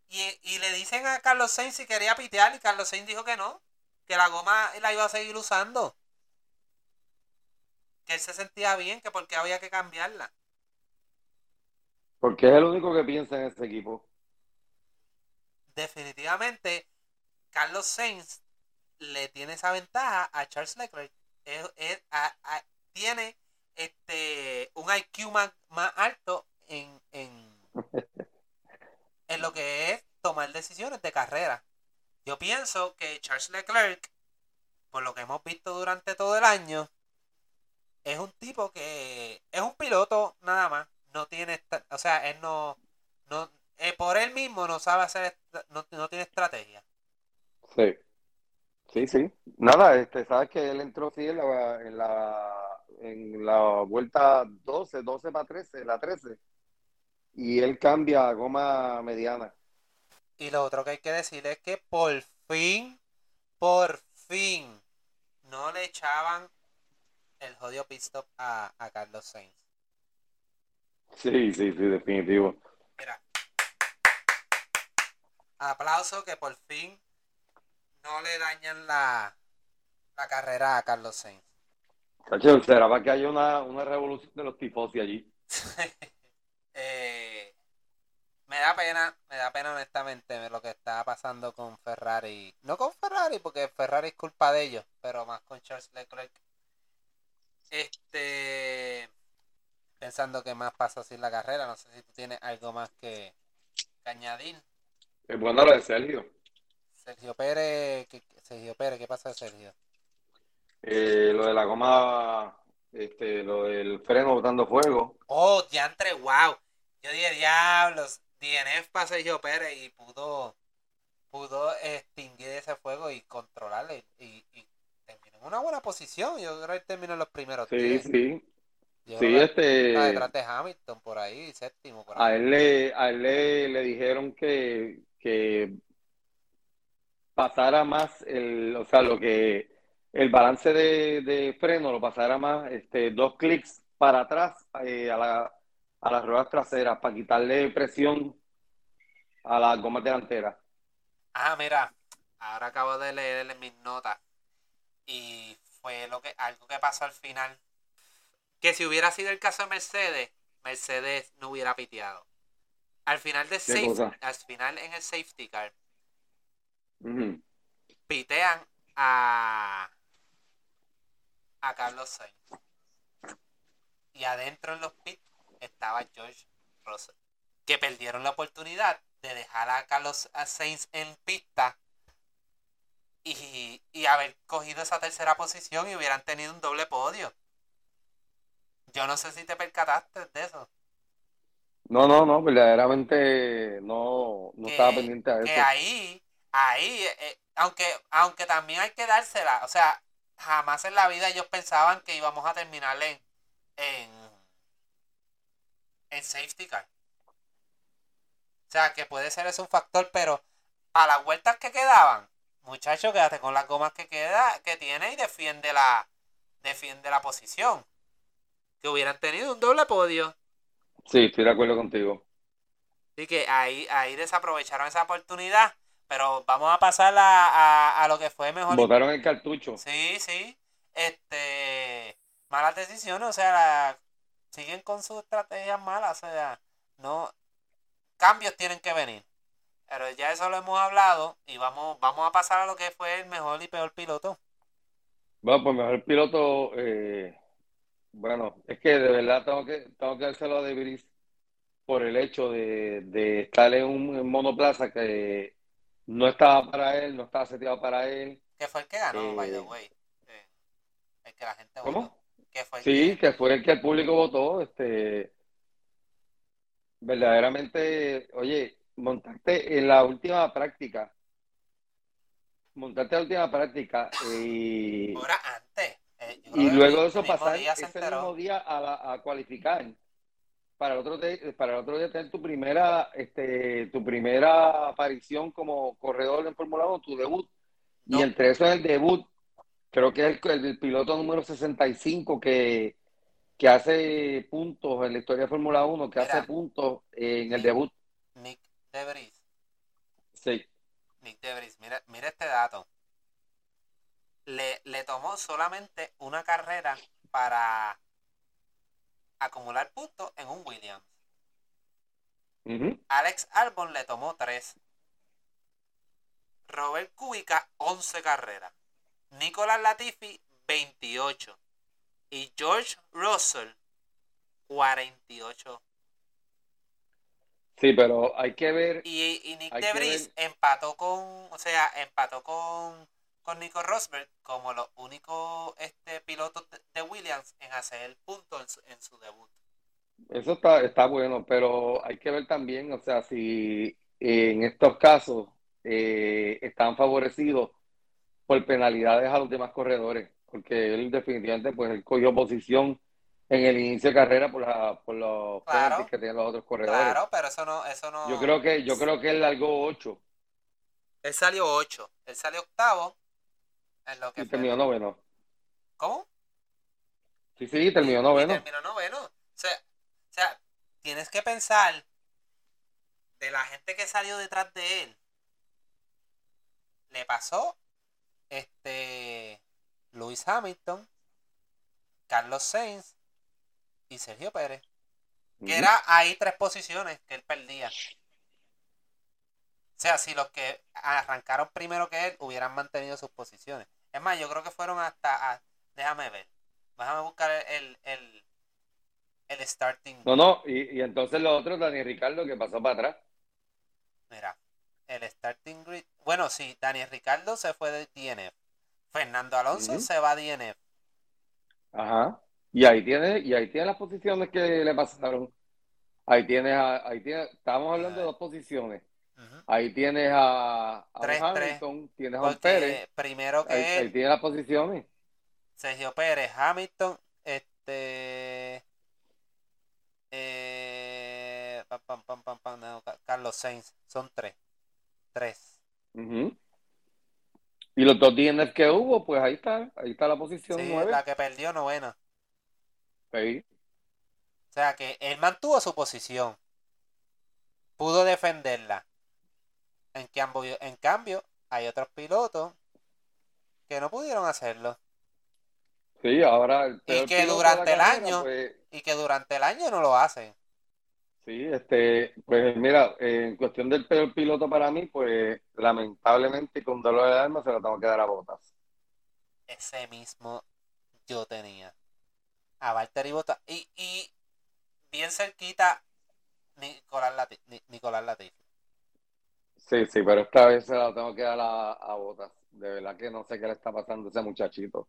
[0.09, 3.37] y, y le dicen a Carlos Sainz si quería pitear y Carlos Sainz dijo que
[3.37, 3.63] no.
[4.07, 5.97] Que la goma la iba a seguir usando.
[8.07, 10.33] Que él se sentía bien, que porque había que cambiarla.
[12.19, 14.05] Porque es el único que piensa en ese equipo.
[15.77, 16.89] definitivamente
[17.55, 18.43] Carlos Sainz
[18.99, 21.13] le tiene esa ventaja a Charles Leclerc.
[22.93, 23.37] Tiene
[23.77, 25.53] este un IQ más,
[25.97, 27.57] alto en, en,
[29.29, 31.63] en lo que es tomar decisiones de carrera.
[32.27, 34.11] Yo pienso que Charles Leclerc,
[34.91, 36.91] por lo que hemos visto durante todo el año,
[38.03, 40.89] es un tipo que es un piloto nada más.
[41.13, 42.77] No tiene, o sea, él no,
[43.31, 43.49] no
[43.79, 45.39] eh, por él mismo no sabe hacer,
[45.69, 46.83] no, no tiene estrategia.
[47.75, 47.95] Sí.
[48.93, 49.33] Sí, sí.
[49.57, 55.03] Nada, este, sabes que él entró sí en la, en la, en la vuelta 12,
[55.03, 56.39] 12 para 13, la 13.
[57.35, 59.53] Y él cambia a goma mediana.
[60.37, 63.01] Y lo otro que hay que decir es que por fin,
[63.59, 64.81] por fin,
[65.45, 66.49] no le echaban
[67.41, 69.55] el jodido pit stop a, a Carlos Sainz.
[71.17, 72.57] Sí, sí, sí, definitivo.
[72.99, 73.21] Mira.
[75.59, 77.01] Aplauso que por fin
[78.05, 79.37] no le dañan la,
[80.17, 81.43] la carrera a Carlos Sainz.
[82.27, 85.33] Cacho, será para que haya una, una revolución de los tifosi allí.
[86.77, 87.55] Eh,
[88.49, 92.53] me da pena, me da pena honestamente lo que está pasando con Ferrari.
[92.63, 96.33] No con Ferrari, porque Ferrari es culpa de ellos, pero más con Charles Leclerc.
[97.71, 99.09] Este,
[100.01, 103.33] pensando que más pasó sin la carrera, no sé si tú tienes algo más que,
[104.03, 104.61] que añadir.
[105.29, 106.29] Es bueno lo de Sergio.
[107.05, 109.73] Sergio Pérez, ¿qué, Sergio Pérez, ¿qué pasa Sergio?
[110.83, 112.57] Eh, lo de la goma,
[112.93, 115.17] este, lo del freno botando fuego.
[115.27, 116.57] Oh, diantre, wow.
[117.03, 120.57] Yo dije, diablos, DNF para Sergio Pérez y pudo,
[121.31, 124.69] pudo extinguir ese fuego y controlarlo y, y, y
[125.07, 126.39] terminó en una buena posición.
[126.41, 128.05] Yo creo que terminó en los primeros Sí, 10.
[128.11, 128.43] sí.
[129.07, 133.23] Yo Sí, este, detrás de Hamilton por ahí, séptimo por a él le, a él
[133.23, 135.75] le, le dijeron que, que
[137.35, 139.71] pasara más el, o sea, lo que
[140.13, 145.17] el balance de, de freno lo pasara más, este, dos clics para atrás eh, a
[145.17, 145.53] la,
[146.01, 148.37] a las ruedas traseras para quitarle presión
[149.45, 150.57] a las gomas delanteras.
[151.33, 151.95] Ah, mira,
[152.39, 154.19] ahora acabo de leer mis notas
[155.07, 157.61] y fue lo que algo que pasó al final.
[158.61, 160.33] Que si hubiera sido el caso de Mercedes,
[160.65, 162.27] Mercedes no hubiera piteado.
[163.07, 164.19] Al final de ¿Qué safe, cosa?
[164.21, 165.75] al final en el safety car,
[168.07, 168.67] Pitean
[168.97, 169.91] a
[171.65, 172.35] a Carlos Sainz.
[174.13, 175.23] Y adentro en los pits
[175.61, 176.47] estaba George
[176.85, 177.15] Russell.
[177.65, 181.79] Que perdieron la oportunidad de dejar a Carlos Sainz en pista
[183.25, 187.33] y, y haber cogido esa tercera posición y hubieran tenido un doble podio.
[188.93, 190.71] Yo no sé si te percataste de eso.
[191.89, 195.65] No, no, no, verdaderamente no, no estaba que, pendiente que eso.
[195.65, 196.24] ahí,
[196.55, 200.03] ahí, eh, aunque, aunque también hay que dársela, o sea,
[200.39, 203.21] jamás en la vida ellos pensaban que íbamos a terminar en,
[203.77, 204.11] en,
[206.11, 206.89] en safety car.
[208.69, 210.45] O sea, que puede ser eso un factor, pero
[210.93, 212.29] a las vueltas que quedaban,
[212.63, 216.09] muchacho, quédate con las gomas que queda, que tiene y defiende la,
[216.63, 217.85] defiende la posición.
[218.83, 220.37] Que hubieran tenido un doble podio.
[221.11, 222.27] Sí, estoy de acuerdo contigo.
[223.17, 225.75] Así que ahí, ahí desaprovecharon esa oportunidad.
[226.09, 227.49] Pero vamos a pasar a,
[227.99, 228.77] a, a lo que fue mejor.
[228.77, 229.77] Botaron el cartucho.
[229.77, 230.57] Sí, sí.
[230.95, 232.19] Este.
[232.49, 233.29] Malas decisiones.
[233.29, 233.99] O sea, la-
[234.51, 236.23] siguen con sus estrategias malas.
[236.23, 236.61] O sea,
[236.99, 237.31] no.
[238.17, 239.25] Cambios tienen que venir.
[239.89, 241.39] Pero ya eso lo hemos hablado.
[241.47, 244.39] Y vamos, vamos a pasar a lo que fue el mejor y peor piloto.
[245.43, 247.37] Bueno, pues mejor piloto, eh,
[248.13, 251.09] bueno, es que de verdad tengo que, tengo que dárselo a De Vries
[251.87, 255.54] por el hecho de, de estar en un en monoplaza que
[256.07, 258.41] no estaba para él, no estaba seteado para él.
[258.59, 259.85] Que fue el que ganó, by the Eh, way.
[260.29, 260.47] Eh,
[261.25, 262.01] el que la gente ¿Cómo?
[262.03, 262.17] votó.
[262.51, 263.19] Que fue el Sí, que.
[263.19, 265.33] que fue el que el público votó, este,
[267.01, 271.13] verdaderamente, oye, montarte en la última práctica,
[272.75, 275.99] montarte en la última práctica eh, y, Ahora antes.
[276.21, 279.85] eh, y luego de eso pasar ese mismo día a, la- a cualificar
[280.77, 285.51] para el otro día, para el otro día tener tu primera, este, tu primera aparición
[285.51, 287.49] como corredor en Fórmula 1, tu debut,
[288.07, 289.27] y entre eso es el debut,
[289.91, 292.97] creo que es el, el piloto número 65 que,
[293.57, 297.91] que hace puntos en la historia de Fórmula 1, que hace puntos en el debut.
[298.35, 298.61] Nick
[298.93, 299.41] Debris.
[300.33, 300.65] Sí,
[301.25, 302.87] Nick Debris, mira, mira este dato.
[304.45, 306.97] Le, le tomó solamente una carrera
[307.31, 307.99] para
[309.45, 311.05] acumular puntos en un Williams.
[313.09, 314.77] Alex Albon le tomó 3.
[316.69, 318.73] Robert Kubica, 11 carreras.
[319.31, 321.59] Nicolas Latifi, 28.
[322.31, 323.69] Y George Russell,
[324.69, 325.83] 48.
[327.77, 332.43] Sí, pero hay que ver, Y, y Nick Debris ver, empató con, o sea, empató
[332.43, 333.07] con,
[333.45, 338.81] con Nico Rosberg como los únicos este, pilotos de, Williams en hacer puntos en su,
[338.89, 339.51] en su debut.
[340.29, 345.49] eso está, está bueno, pero hay que ver también, o sea, si en estos casos
[345.83, 347.71] eh, están favorecidos
[348.47, 353.01] por penalidades a los demás corredores, porque él definitivamente, pues él cogió posición
[353.49, 357.15] en el inicio de carrera por, la, por los Claro, que tenían los otros corredores.
[357.15, 358.41] claro, pero eso no, eso Yo no.
[358.41, 360.21] creo que, yo creo que él largó ocho
[361.23, 362.09] Él salió 8.
[362.27, 363.17] Él salió octavo
[364.07, 364.47] en lo que y fue.
[364.47, 365.19] terminó noveno.
[365.97, 366.29] ¿Cómo?
[367.59, 368.47] Sí, sí, Y, terminó y noveno.
[368.47, 369.19] terminó noveno.
[369.25, 369.71] O sea,
[370.31, 370.61] o sea,
[371.03, 372.05] tienes que pensar
[373.41, 375.17] de la gente que salió detrás de él.
[377.11, 377.79] Le pasó,
[378.49, 379.63] este,
[380.13, 381.09] Lewis Hamilton,
[382.27, 383.15] Carlos Sainz
[384.09, 384.83] y Sergio Pérez.
[385.65, 387.91] Que era ahí tres posiciones que él perdía.
[389.97, 393.87] O sea, si los que arrancaron primero que él hubieran mantenido sus posiciones.
[394.13, 395.53] Es más, yo creo que fueron hasta...
[395.53, 395.63] a-
[395.97, 396.49] déjame ver.
[396.99, 398.45] Déjame buscar el, el,
[399.49, 400.19] el starting.
[400.25, 403.17] No, no, y, y entonces los otros, Daniel Ricardo, que pasó para atrás.
[404.29, 404.59] Mira,
[405.09, 406.05] el starting grid.
[406.27, 408.55] Bueno, sí, Daniel Ricardo se fue de DNF.
[409.13, 410.77] Fernando Alonso se va a DNF.
[411.93, 412.41] Ajá.
[412.73, 415.53] Y ahí tiene, y ahí tiene las posiciones que le pasaron.
[416.27, 419.03] Ahí tienes ahí tienes, estábamos hablando de dos posiciones.
[419.67, 421.41] Ahí tienes a, tres.
[421.41, 423.09] Hamilton, tienes a Pérez.
[423.15, 425.07] primero que Ahí, él, ahí tienes las posiciones.
[425.77, 428.85] Sergio Pérez, Hamilton, este.
[430.31, 434.55] eh, pam, pam, pam, pam, pam, no, Ca- Carlos Sainz, son tres.
[435.33, 435.81] Tres.
[436.15, 436.57] Ujú.
[437.97, 441.11] Y los dos DNF que hubo, pues ahí está, ahí está la posición Sí, nueve.
[441.11, 442.17] la que perdió novena.
[443.33, 443.65] Ahí.
[444.69, 446.57] O sea que él mantuvo su posición.
[447.97, 449.07] Pudo defenderla.
[450.15, 452.73] En cambio, en cambio, hay otros pilotos
[453.89, 454.99] que no pudieron hacerlo.
[456.23, 459.91] Sí, ahora el peor que durante el carrera, año- pues, Y que durante el año
[459.91, 460.55] no lo hacen.
[461.45, 467.03] sí, este, pues mira, en cuestión del peor piloto para mí, pues lamentablemente y con
[467.03, 468.75] dolor de alma se lo tengo que dar a Botas.
[469.67, 470.65] Ese mismo
[471.27, 471.95] yo tenía.
[472.81, 473.59] A Valtteri Bottas.
[473.67, 474.33] Y, y
[475.13, 476.05] bien cerquita
[476.77, 477.83] Nicolás Latifi.
[477.89, 478.57] Nicolás Latifi.
[479.89, 482.51] Sí, sí, pero esta vez se la tengo que dar a, a Botas.
[482.73, 485.09] De verdad que no sé qué le está pasando a ese muchachito.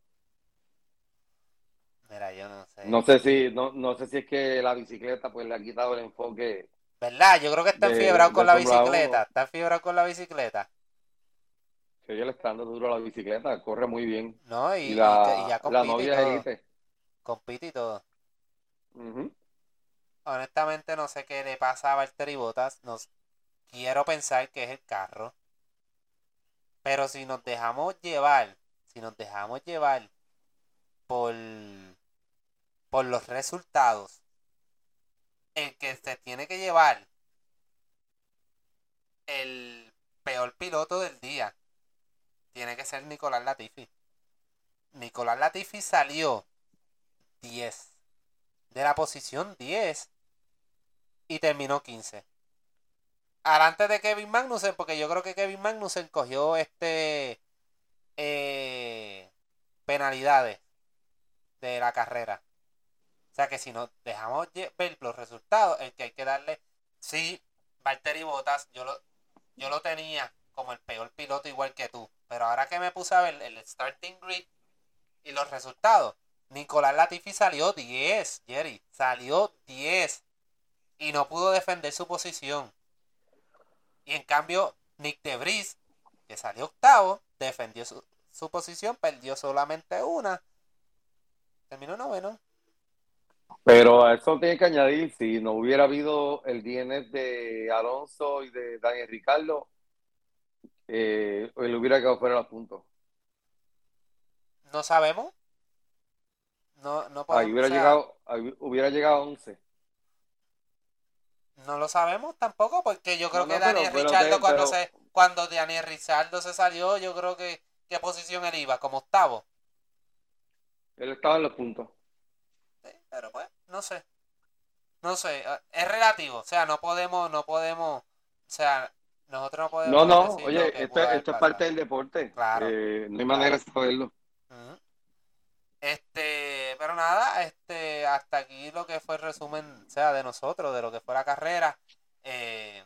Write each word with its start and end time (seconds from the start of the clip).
Mira, 2.10 2.32
yo 2.34 2.48
no 2.48 2.66
sé. 2.68 2.84
No 2.88 3.02
sé 3.02 3.20
si, 3.20 3.52
no, 3.52 3.72
no 3.74 3.96
sé 3.96 4.06
si 4.08 4.18
es 4.20 4.26
que 4.28 4.62
la 4.62 4.74
bicicleta 4.74 5.32
pues 5.32 5.48
le 5.48 5.56
ha 5.56 5.60
quitado 5.60 5.94
el 5.98 6.06
enfoque. 6.06 6.68
¿Verdad? 7.00 7.40
Yo 7.42 7.52
creo 7.54 7.64
que 7.64 7.70
está 7.70 7.88
enfiebrado 7.88 8.34
con 8.34 8.46
la 8.46 8.56
bicicleta. 8.56 9.22
1. 9.22 9.22
Está 9.24 9.42
enfiebrado 9.44 9.82
con 9.82 9.96
la 9.96 10.04
bicicleta. 10.06 10.70
Sí, 12.08 12.14
él 12.14 12.30
está 12.30 12.50
dando 12.50 12.66
duro 12.66 12.88
a 12.88 13.00
la 13.00 13.04
bicicleta, 13.04 13.62
corre 13.64 13.88
muy 13.88 14.06
bien. 14.06 14.40
¿No? 14.46 14.76
Y, 14.78 14.82
Y 14.82 14.94
y- 14.94 14.96
la, 14.96 15.36
y 15.38 15.46
ya 15.46 15.60
la 15.68 15.80
compite 15.82 16.04
y 16.04 16.08
novia 16.08 16.14
es 16.22 16.46
todo. 16.46 16.48
Compite 17.24 17.68
y 17.68 17.72
todo. 17.72 18.04
Ujú. 18.96 19.32
Honestamente 20.26 20.96
no 20.98 21.08
sé 21.08 21.24
qué 21.26 21.44
le 21.46 21.56
pasa 21.56 21.94
a 21.94 21.96
Valtteri 21.96 22.36
Bottas. 22.36 22.84
Nos 22.84 23.10
quiero 23.72 24.06
pensar 24.06 24.50
que 24.50 24.64
es 24.64 24.70
el 24.72 24.84
carro. 24.86 25.34
Pero 26.84 27.08
si 27.08 27.26
nos 27.26 27.44
dejamos 27.44 28.00
llevar, 28.02 28.56
si 28.94 29.02
nos 29.02 29.18
dejamos 29.18 29.64
llevar 29.66 30.10
por, 31.08 31.34
por 32.90 33.06
los 33.06 33.28
resultados, 33.28 34.22
el 35.56 35.76
que 35.78 35.96
se 35.96 36.18
tiene 36.18 36.48
que 36.48 36.58
llevar 36.58 37.08
el 39.28 39.94
peor 40.24 40.56
piloto 40.56 41.00
del 41.00 41.20
día 41.20 41.56
tiene 42.54 42.76
que 42.76 42.86
ser 42.86 43.04
Nicolás 43.04 43.44
Latifi. 43.44 43.90
Nicolás 44.94 45.40
Latifi 45.40 45.82
salió 45.82 46.46
10 47.42 47.90
de 48.70 48.84
la 48.84 48.96
posición 48.96 49.56
10 49.60 50.10
y 51.28 51.40
terminó 51.40 51.82
15. 51.82 52.26
Adelante 53.46 53.88
de 53.88 54.02
Kevin 54.02 54.32
Magnussen, 54.32 54.74
porque 54.76 54.98
yo 54.98 55.08
creo 55.08 55.22
que 55.22 55.36
Kevin 55.36 55.62
Magnussen 55.62 56.08
cogió 56.08 56.58
este 56.58 57.40
eh, 58.18 59.32
penalidades 59.86 60.60
de 61.62 61.80
la 61.80 61.94
carrera. 61.94 62.42
O 63.32 63.36
sea 63.36 63.48
que 63.48 63.60
si 63.60 63.72
nos 63.72 63.92
dejamos 64.04 64.50
ver 64.54 64.98
los 65.00 65.16
resultados, 65.16 65.80
el 65.80 65.94
que 65.94 66.04
hay 66.04 66.12
que 66.12 66.26
darle, 66.26 66.60
sí, 67.00 67.40
Valtteri 67.84 68.24
Bottas, 68.24 68.68
yo 68.74 68.84
lo, 68.84 69.00
yo 69.56 69.70
lo 69.70 69.80
tenía 69.82 70.34
como 70.54 70.74
el 70.74 70.80
peor 70.80 71.12
piloto 71.12 71.48
igual 71.48 71.76
que 71.76 71.88
tú. 71.88 72.10
Pero 72.28 72.46
ahora 72.46 72.68
que 72.68 72.80
me 72.80 72.92
puse 72.92 73.14
a 73.14 73.22
ver 73.22 73.40
el 73.44 73.64
starting 73.64 74.20
grid 74.22 74.44
y 75.24 75.34
los 75.34 75.52
resultados, 75.52 76.16
Nicolás 76.50 76.96
Latifi 76.96 77.32
salió 77.32 77.74
10, 77.74 78.42
Jerry. 78.48 78.82
Salió 78.90 79.54
10. 79.68 80.24
Y 80.98 81.12
no 81.12 81.28
pudo 81.28 81.52
defender 81.52 81.92
su 81.92 82.08
posición. 82.08 82.74
Y 84.06 84.14
en 84.14 84.24
cambio, 84.24 84.76
Nick 84.98 85.20
Debris, 85.24 85.78
que 86.28 86.38
salió 86.38 86.66
octavo, 86.66 87.22
defendió 87.40 87.84
su, 87.86 88.04
su 88.32 88.50
posición, 88.50 88.96
perdió 88.96 89.36
solamente 89.36 90.02
una. 90.04 90.42
Terminó 91.68 91.98
noveno. 91.98 92.40
Pero 93.64 94.06
a 94.06 94.14
eso 94.14 94.40
tiene 94.40 94.58
que 94.58 94.66
añadir, 94.66 95.12
si 95.18 95.42
no 95.42 95.54
hubiera 95.54 95.86
habido 95.86 96.44
el 96.46 96.62
DNF 96.62 97.12
de 97.12 97.72
Alonso 97.72 98.44
y 98.44 98.52
de 98.52 98.78
Daniel 98.78 99.08
Ricardo, 99.08 99.68
eh, 100.88 101.52
él 101.56 101.76
hubiera 101.76 102.00
quedado 102.00 102.20
fuera 102.20 102.36
de 102.36 102.42
los 102.42 102.50
puntos. 102.50 102.84
No 104.72 104.84
sabemos. 104.84 105.34
No, 106.84 107.10
no 107.10 107.26
podemos, 107.26 107.46
Ahí 107.46 107.52
hubiera 107.52 107.68
o 107.68 107.70
sea, 107.70 107.78
llegado, 107.78 108.18
ahí 108.26 108.56
hubiera 108.60 108.90
llegado 108.90 109.16
a 109.16 109.22
11. 109.22 109.58
No 111.58 111.78
lo 111.78 111.88
sabemos 111.88 112.36
tampoco, 112.38 112.84
porque 112.84 113.18
yo 113.18 113.30
creo 113.30 113.46
No, 113.46 113.54
que 113.54 113.60
no, 113.60 113.66
Daniel 113.66 113.90
pero 113.94 114.04
Richardo, 114.10 114.40
cuando 114.40 114.66
pero- 114.66 114.68
se, 114.68 114.92
cuando 115.12 115.48
Daniel 115.48 115.86
Richardo 115.86 116.42
se 116.42 116.54
salió, 116.54 116.98
yo 116.98 117.16
creo 117.16 117.38
que 117.38 117.64
qué 117.90 118.00
posición 118.00 118.44
él 118.46 118.56
iba, 118.56 118.78
como 118.80 118.98
octavo. 119.00 119.46
Él 120.98 121.12
estaba 121.12 121.38
en 121.38 121.44
los 121.44 121.54
puntos. 121.54 121.88
Sí, 122.84 122.92
pero 123.10 123.32
pues, 123.32 123.48
no 123.68 123.82
sé. 123.82 124.04
No 125.02 125.16
sé, 125.16 125.40
eh, 125.40 125.60
es 125.72 125.88
relativo, 125.88 126.40
o 126.40 126.44
sea, 126.44 126.66
no 126.66 126.80
podemos, 126.80 127.30
no 127.30 127.44
podemos, 127.46 128.02
o 128.02 128.06
sea, 128.48 128.92
nosotros 129.28 129.66
no 129.66 129.70
podemos 129.70 129.96
No, 129.96 130.06
no, 130.06 130.36
oye, 130.44 130.84
esto, 130.84 131.00
esto 131.12 131.32
es 131.32 131.38
parte 131.38 131.66
del 131.66 131.76
deporte. 131.76 132.32
Claro. 132.32 132.68
Eh, 132.70 133.08
no 133.10 133.20
hay 133.20 133.26
manera 133.26 133.58
de 133.58 133.64
saberlo. 133.64 134.12
Este, 135.82 136.55
pero 136.78 136.96
nada, 136.96 137.44
este, 137.44 138.06
hasta 138.08 138.38
aquí 138.38 138.72
lo 138.72 138.86
que 138.86 139.00
fue 139.00 139.16
el 139.16 139.22
resumen, 139.22 139.86
o 139.86 139.90
sea, 139.90 140.14
de 140.14 140.24
nosotros, 140.24 140.74
de 140.76 140.82
lo 140.82 140.92
que 140.92 141.00
fue 141.02 141.14
la 141.14 141.24
carrera. 141.24 141.78
Eh, 142.24 142.86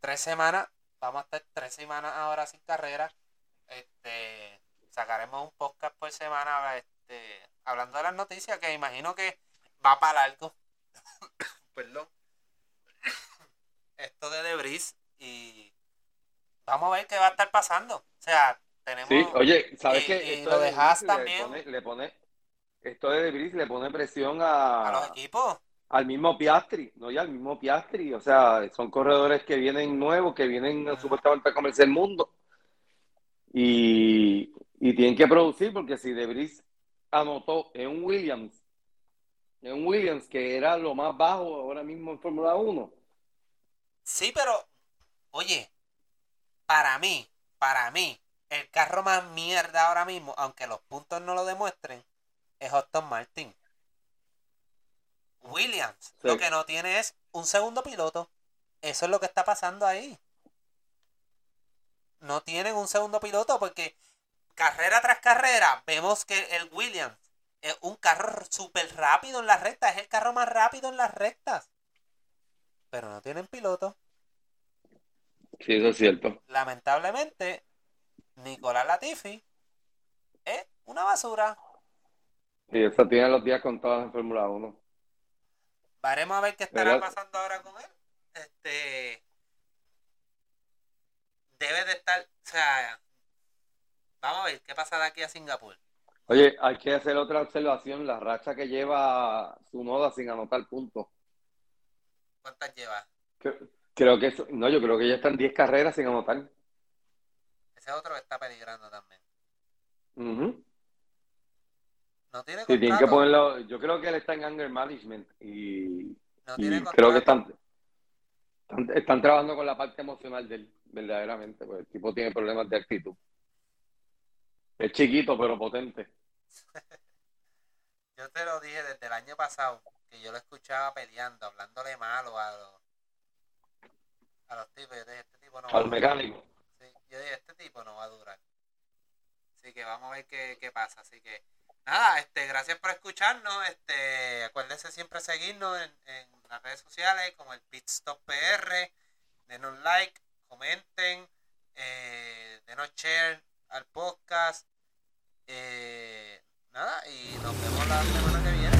tres 0.00 0.20
semanas, 0.20 0.68
vamos 1.00 1.20
a 1.22 1.24
estar 1.24 1.44
tres 1.52 1.74
semanas 1.74 2.12
ahora 2.14 2.46
sin 2.46 2.60
carrera. 2.60 3.12
Este, 3.68 4.60
sacaremos 4.90 5.44
un 5.44 5.54
podcast 5.56 5.94
por 5.96 6.10
semana, 6.12 6.76
este, 6.76 7.48
hablando 7.64 7.98
de 7.98 8.04
las 8.04 8.14
noticias, 8.14 8.58
que 8.58 8.72
imagino 8.72 9.14
que 9.14 9.38
va 9.84 9.98
para 10.00 10.28
largo. 10.28 10.54
Perdón. 11.74 12.08
Esto 13.96 14.30
de 14.30 14.42
Debris 14.42 14.96
y 15.18 15.72
vamos 16.64 16.92
a 16.92 16.96
ver 16.96 17.06
qué 17.06 17.18
va 17.18 17.26
a 17.28 17.30
estar 17.30 17.50
pasando. 17.50 17.96
O 17.96 18.04
sea, 18.22 18.58
tenemos 18.84 19.08
Sí, 19.08 19.26
oye, 19.34 19.76
¿sabes 19.76 20.04
y- 20.04 20.06
qué? 20.06 20.24
y 20.24 20.32
Esto 20.40 20.50
lo 20.50 20.58
de 20.58 20.70
de 20.72 20.76
Haas 20.76 21.00
Debris 21.00 21.02
le 21.02 21.16
también. 21.16 21.42
pone, 21.42 21.62
le 21.64 21.82
pone- 21.82 22.19
esto 22.82 23.10
de 23.10 23.22
Debris 23.22 23.54
le 23.54 23.66
pone 23.66 23.90
presión 23.90 24.38
a 24.84 24.90
los 24.90 25.02
a, 25.02 25.06
equipos. 25.06 25.58
al 25.90 26.06
mismo 26.06 26.38
Piastri, 26.38 26.92
¿no? 26.96 27.10
Y 27.10 27.18
al 27.18 27.30
mismo 27.30 27.58
Piastri. 27.60 28.14
O 28.14 28.20
sea, 28.20 28.68
son 28.74 28.90
corredores 28.90 29.44
que 29.44 29.56
vienen 29.56 29.98
nuevos, 29.98 30.34
que 30.34 30.46
vienen 30.46 30.88
Ujú. 30.88 30.96
supuestamente 30.96 31.50
a 31.50 31.54
comerse 31.54 31.84
el 31.84 31.90
mundo. 31.90 32.34
Y, 33.52 34.52
y 34.80 34.94
tienen 34.94 35.16
que 35.16 35.26
producir, 35.26 35.72
porque 35.72 35.96
si 35.98 36.12
Debris 36.12 36.62
anotó 37.10 37.70
en 37.74 37.88
un 37.88 38.04
Williams, 38.04 38.62
en 39.62 39.72
un 39.74 39.86
Williams 39.86 40.28
que 40.28 40.56
era 40.56 40.76
lo 40.76 40.94
más 40.94 41.16
bajo 41.16 41.56
ahora 41.60 41.82
mismo 41.82 42.12
en 42.12 42.20
Fórmula 42.20 42.56
1, 42.56 42.92
Sí, 44.04 44.32
pero, 44.34 44.68
oye, 45.32 45.70
para 46.66 46.98
mí, 46.98 47.28
para 47.58 47.90
mí, 47.92 48.20
el 48.50 48.70
carro 48.70 49.02
más 49.02 49.24
mierda 49.32 49.88
ahora 49.88 50.04
mismo, 50.04 50.34
aunque 50.38 50.66
los 50.66 50.80
puntos 50.82 51.20
no 51.22 51.34
lo 51.34 51.44
demuestren, 51.44 52.04
es 52.60 52.72
Aston 52.72 53.06
Martin. 53.08 53.54
Williams, 55.42 56.14
lo 56.22 56.36
que 56.38 56.50
no 56.50 56.64
tiene 56.64 56.98
es 56.98 57.16
un 57.32 57.44
segundo 57.44 57.82
piloto. 57.82 58.30
Eso 58.82 59.06
es 59.06 59.10
lo 59.10 59.18
que 59.20 59.26
está 59.26 59.44
pasando 59.44 59.86
ahí. 59.86 60.18
No 62.20 62.42
tienen 62.42 62.76
un 62.76 62.86
segundo 62.86 63.18
piloto 63.20 63.58
porque 63.58 63.96
carrera 64.54 65.00
tras 65.00 65.20
carrera 65.20 65.82
vemos 65.86 66.24
que 66.24 66.38
el 66.56 66.68
Williams 66.72 67.16
es 67.62 67.76
un 67.80 67.96
carro 67.96 68.44
súper 68.50 68.94
rápido 68.96 69.40
en 69.40 69.46
las 69.46 69.60
rectas. 69.62 69.96
Es 69.96 70.02
el 70.02 70.08
carro 70.08 70.32
más 70.32 70.48
rápido 70.48 70.88
en 70.88 70.96
las 70.96 71.12
rectas. 71.12 71.70
Pero 72.90 73.08
no 73.08 73.20
tienen 73.22 73.46
piloto. 73.46 73.96
Sí, 75.60 75.74
eso 75.74 75.88
es 75.88 75.96
cierto. 75.96 76.42
Lamentablemente, 76.48 77.64
Nicolás 78.36 78.86
Latifi 78.86 79.44
es 80.44 80.66
una 80.84 81.04
basura. 81.04 81.58
Y 82.72 82.84
eso 82.84 83.06
tiene 83.08 83.28
los 83.28 83.42
días 83.42 83.60
contados 83.60 84.04
en 84.04 84.12
Fórmula 84.12 84.48
1. 84.48 84.76
Veremos 86.02 86.36
a 86.36 86.40
ver 86.40 86.56
qué 86.56 86.64
estará 86.64 87.00
pasando 87.00 87.38
ahora 87.38 87.62
con 87.62 87.74
él. 87.76 87.90
Este. 88.34 89.22
Debe 91.58 91.84
de 91.84 91.92
estar. 91.92 92.20
O 92.20 92.26
sea. 92.42 93.00
Vamos 94.20 94.40
a 94.40 94.44
ver 94.44 94.60
qué 94.62 94.74
pasa 94.74 94.98
de 94.98 95.04
aquí 95.04 95.22
a 95.22 95.28
Singapur. 95.28 95.76
Oye, 96.26 96.56
hay 96.60 96.78
que 96.78 96.94
hacer 96.94 97.16
otra 97.16 97.42
observación. 97.42 98.06
La 98.06 98.20
racha 98.20 98.54
que 98.54 98.68
lleva 98.68 99.58
su 99.70 99.82
noda 99.82 100.12
sin 100.12 100.30
anotar 100.30 100.66
puntos. 100.68 101.08
¿Cuántas 102.42 102.74
lleva? 102.74 103.06
Creo, 103.94 104.18
que 104.18 104.28
eso, 104.28 104.46
no, 104.50 104.68
yo 104.68 104.80
creo 104.80 104.98
que 104.98 105.08
ya 105.08 105.16
están 105.16 105.36
10 105.36 105.52
carreras 105.52 105.94
sin 105.94 106.06
anotar. 106.06 106.48
Ese 107.74 107.92
otro 107.92 108.16
está 108.16 108.38
peligrando 108.38 108.88
también. 108.90 109.20
No 112.32 112.44
tiene 112.44 112.64
sí, 112.64 112.78
que 112.78 113.06
ponerlo. 113.06 113.58
Yo 113.60 113.80
creo 113.80 114.00
que 114.00 114.08
él 114.08 114.14
está 114.16 114.34
en 114.34 114.44
anger 114.44 114.70
management 114.70 115.28
y, 115.40 116.16
creo 116.94 117.12
que 117.12 117.18
están, 117.18 117.52
están, 118.94 119.20
trabajando 119.20 119.56
con 119.56 119.66
la 119.66 119.76
parte 119.76 120.02
emocional 120.02 120.48
de 120.48 120.54
él, 120.56 120.74
verdaderamente, 120.84 121.66
porque 121.66 121.80
el 121.80 121.86
tipo 121.88 122.14
tiene 122.14 122.30
problemas 122.30 122.68
de 122.68 122.76
actitud. 122.76 123.14
Es 124.78 124.92
chiquito 124.92 125.36
pero 125.36 125.58
potente. 125.58 126.08
yo 128.16 128.30
te 128.30 128.44
lo 128.44 128.60
dije 128.60 128.82
desde 128.82 129.06
el 129.06 129.12
año 129.12 129.36
pasado, 129.36 129.82
que 130.08 130.20
yo 130.20 130.30
lo 130.30 130.38
escuchaba 130.38 130.94
peleando, 130.94 131.46
hablándole 131.46 131.96
malo 131.96 132.38
a 132.38 132.52
los, 132.52 133.90
a 134.48 134.56
los 134.56 134.70
tipos. 134.70 134.96
Yo 134.96 135.04
dije, 135.04 135.20
este 135.20 135.38
tipo 135.38 135.60
no 135.60 135.68
Al 135.68 135.88
mecánico. 135.88 136.44
Sí, 136.78 136.86
yo 137.10 137.18
dije, 137.18 137.34
este 137.34 137.54
tipo 137.54 137.82
no 137.82 137.96
va 137.96 138.04
a 138.04 138.08
durar. 138.08 138.38
Así 139.56 139.74
que 139.74 139.84
vamos 139.84 140.12
a 140.12 140.14
ver 140.14 140.26
qué, 140.26 140.56
qué 140.60 140.70
pasa. 140.70 141.00
Así 141.00 141.20
que 141.20 141.42
nada, 141.84 142.18
este, 142.18 142.46
gracias 142.46 142.78
por 142.78 142.90
escucharnos. 142.90 143.68
Este, 143.68 144.44
acuérdense 144.44 144.90
siempre 144.92 145.20
seguirnos 145.20 145.80
en, 145.80 146.40
las 146.48 146.62
redes 146.62 146.80
sociales 146.80 147.32
como 147.36 147.54
el 147.54 147.60
Pitstop 147.60 148.20
PR. 148.24 148.92
Denos 149.46 149.78
like, 149.80 150.20
comenten, 150.48 151.28
eh, 151.76 152.60
denos 152.66 152.92
share 152.96 153.40
al 153.68 153.84
podcast. 153.86 154.66
Eh, 155.46 156.42
nada, 156.72 157.06
y 157.08 157.38
nos 157.42 157.60
vemos 157.60 157.86
la 157.86 158.02
semana 158.02 158.42
que 158.42 158.50
viene. 158.58 158.79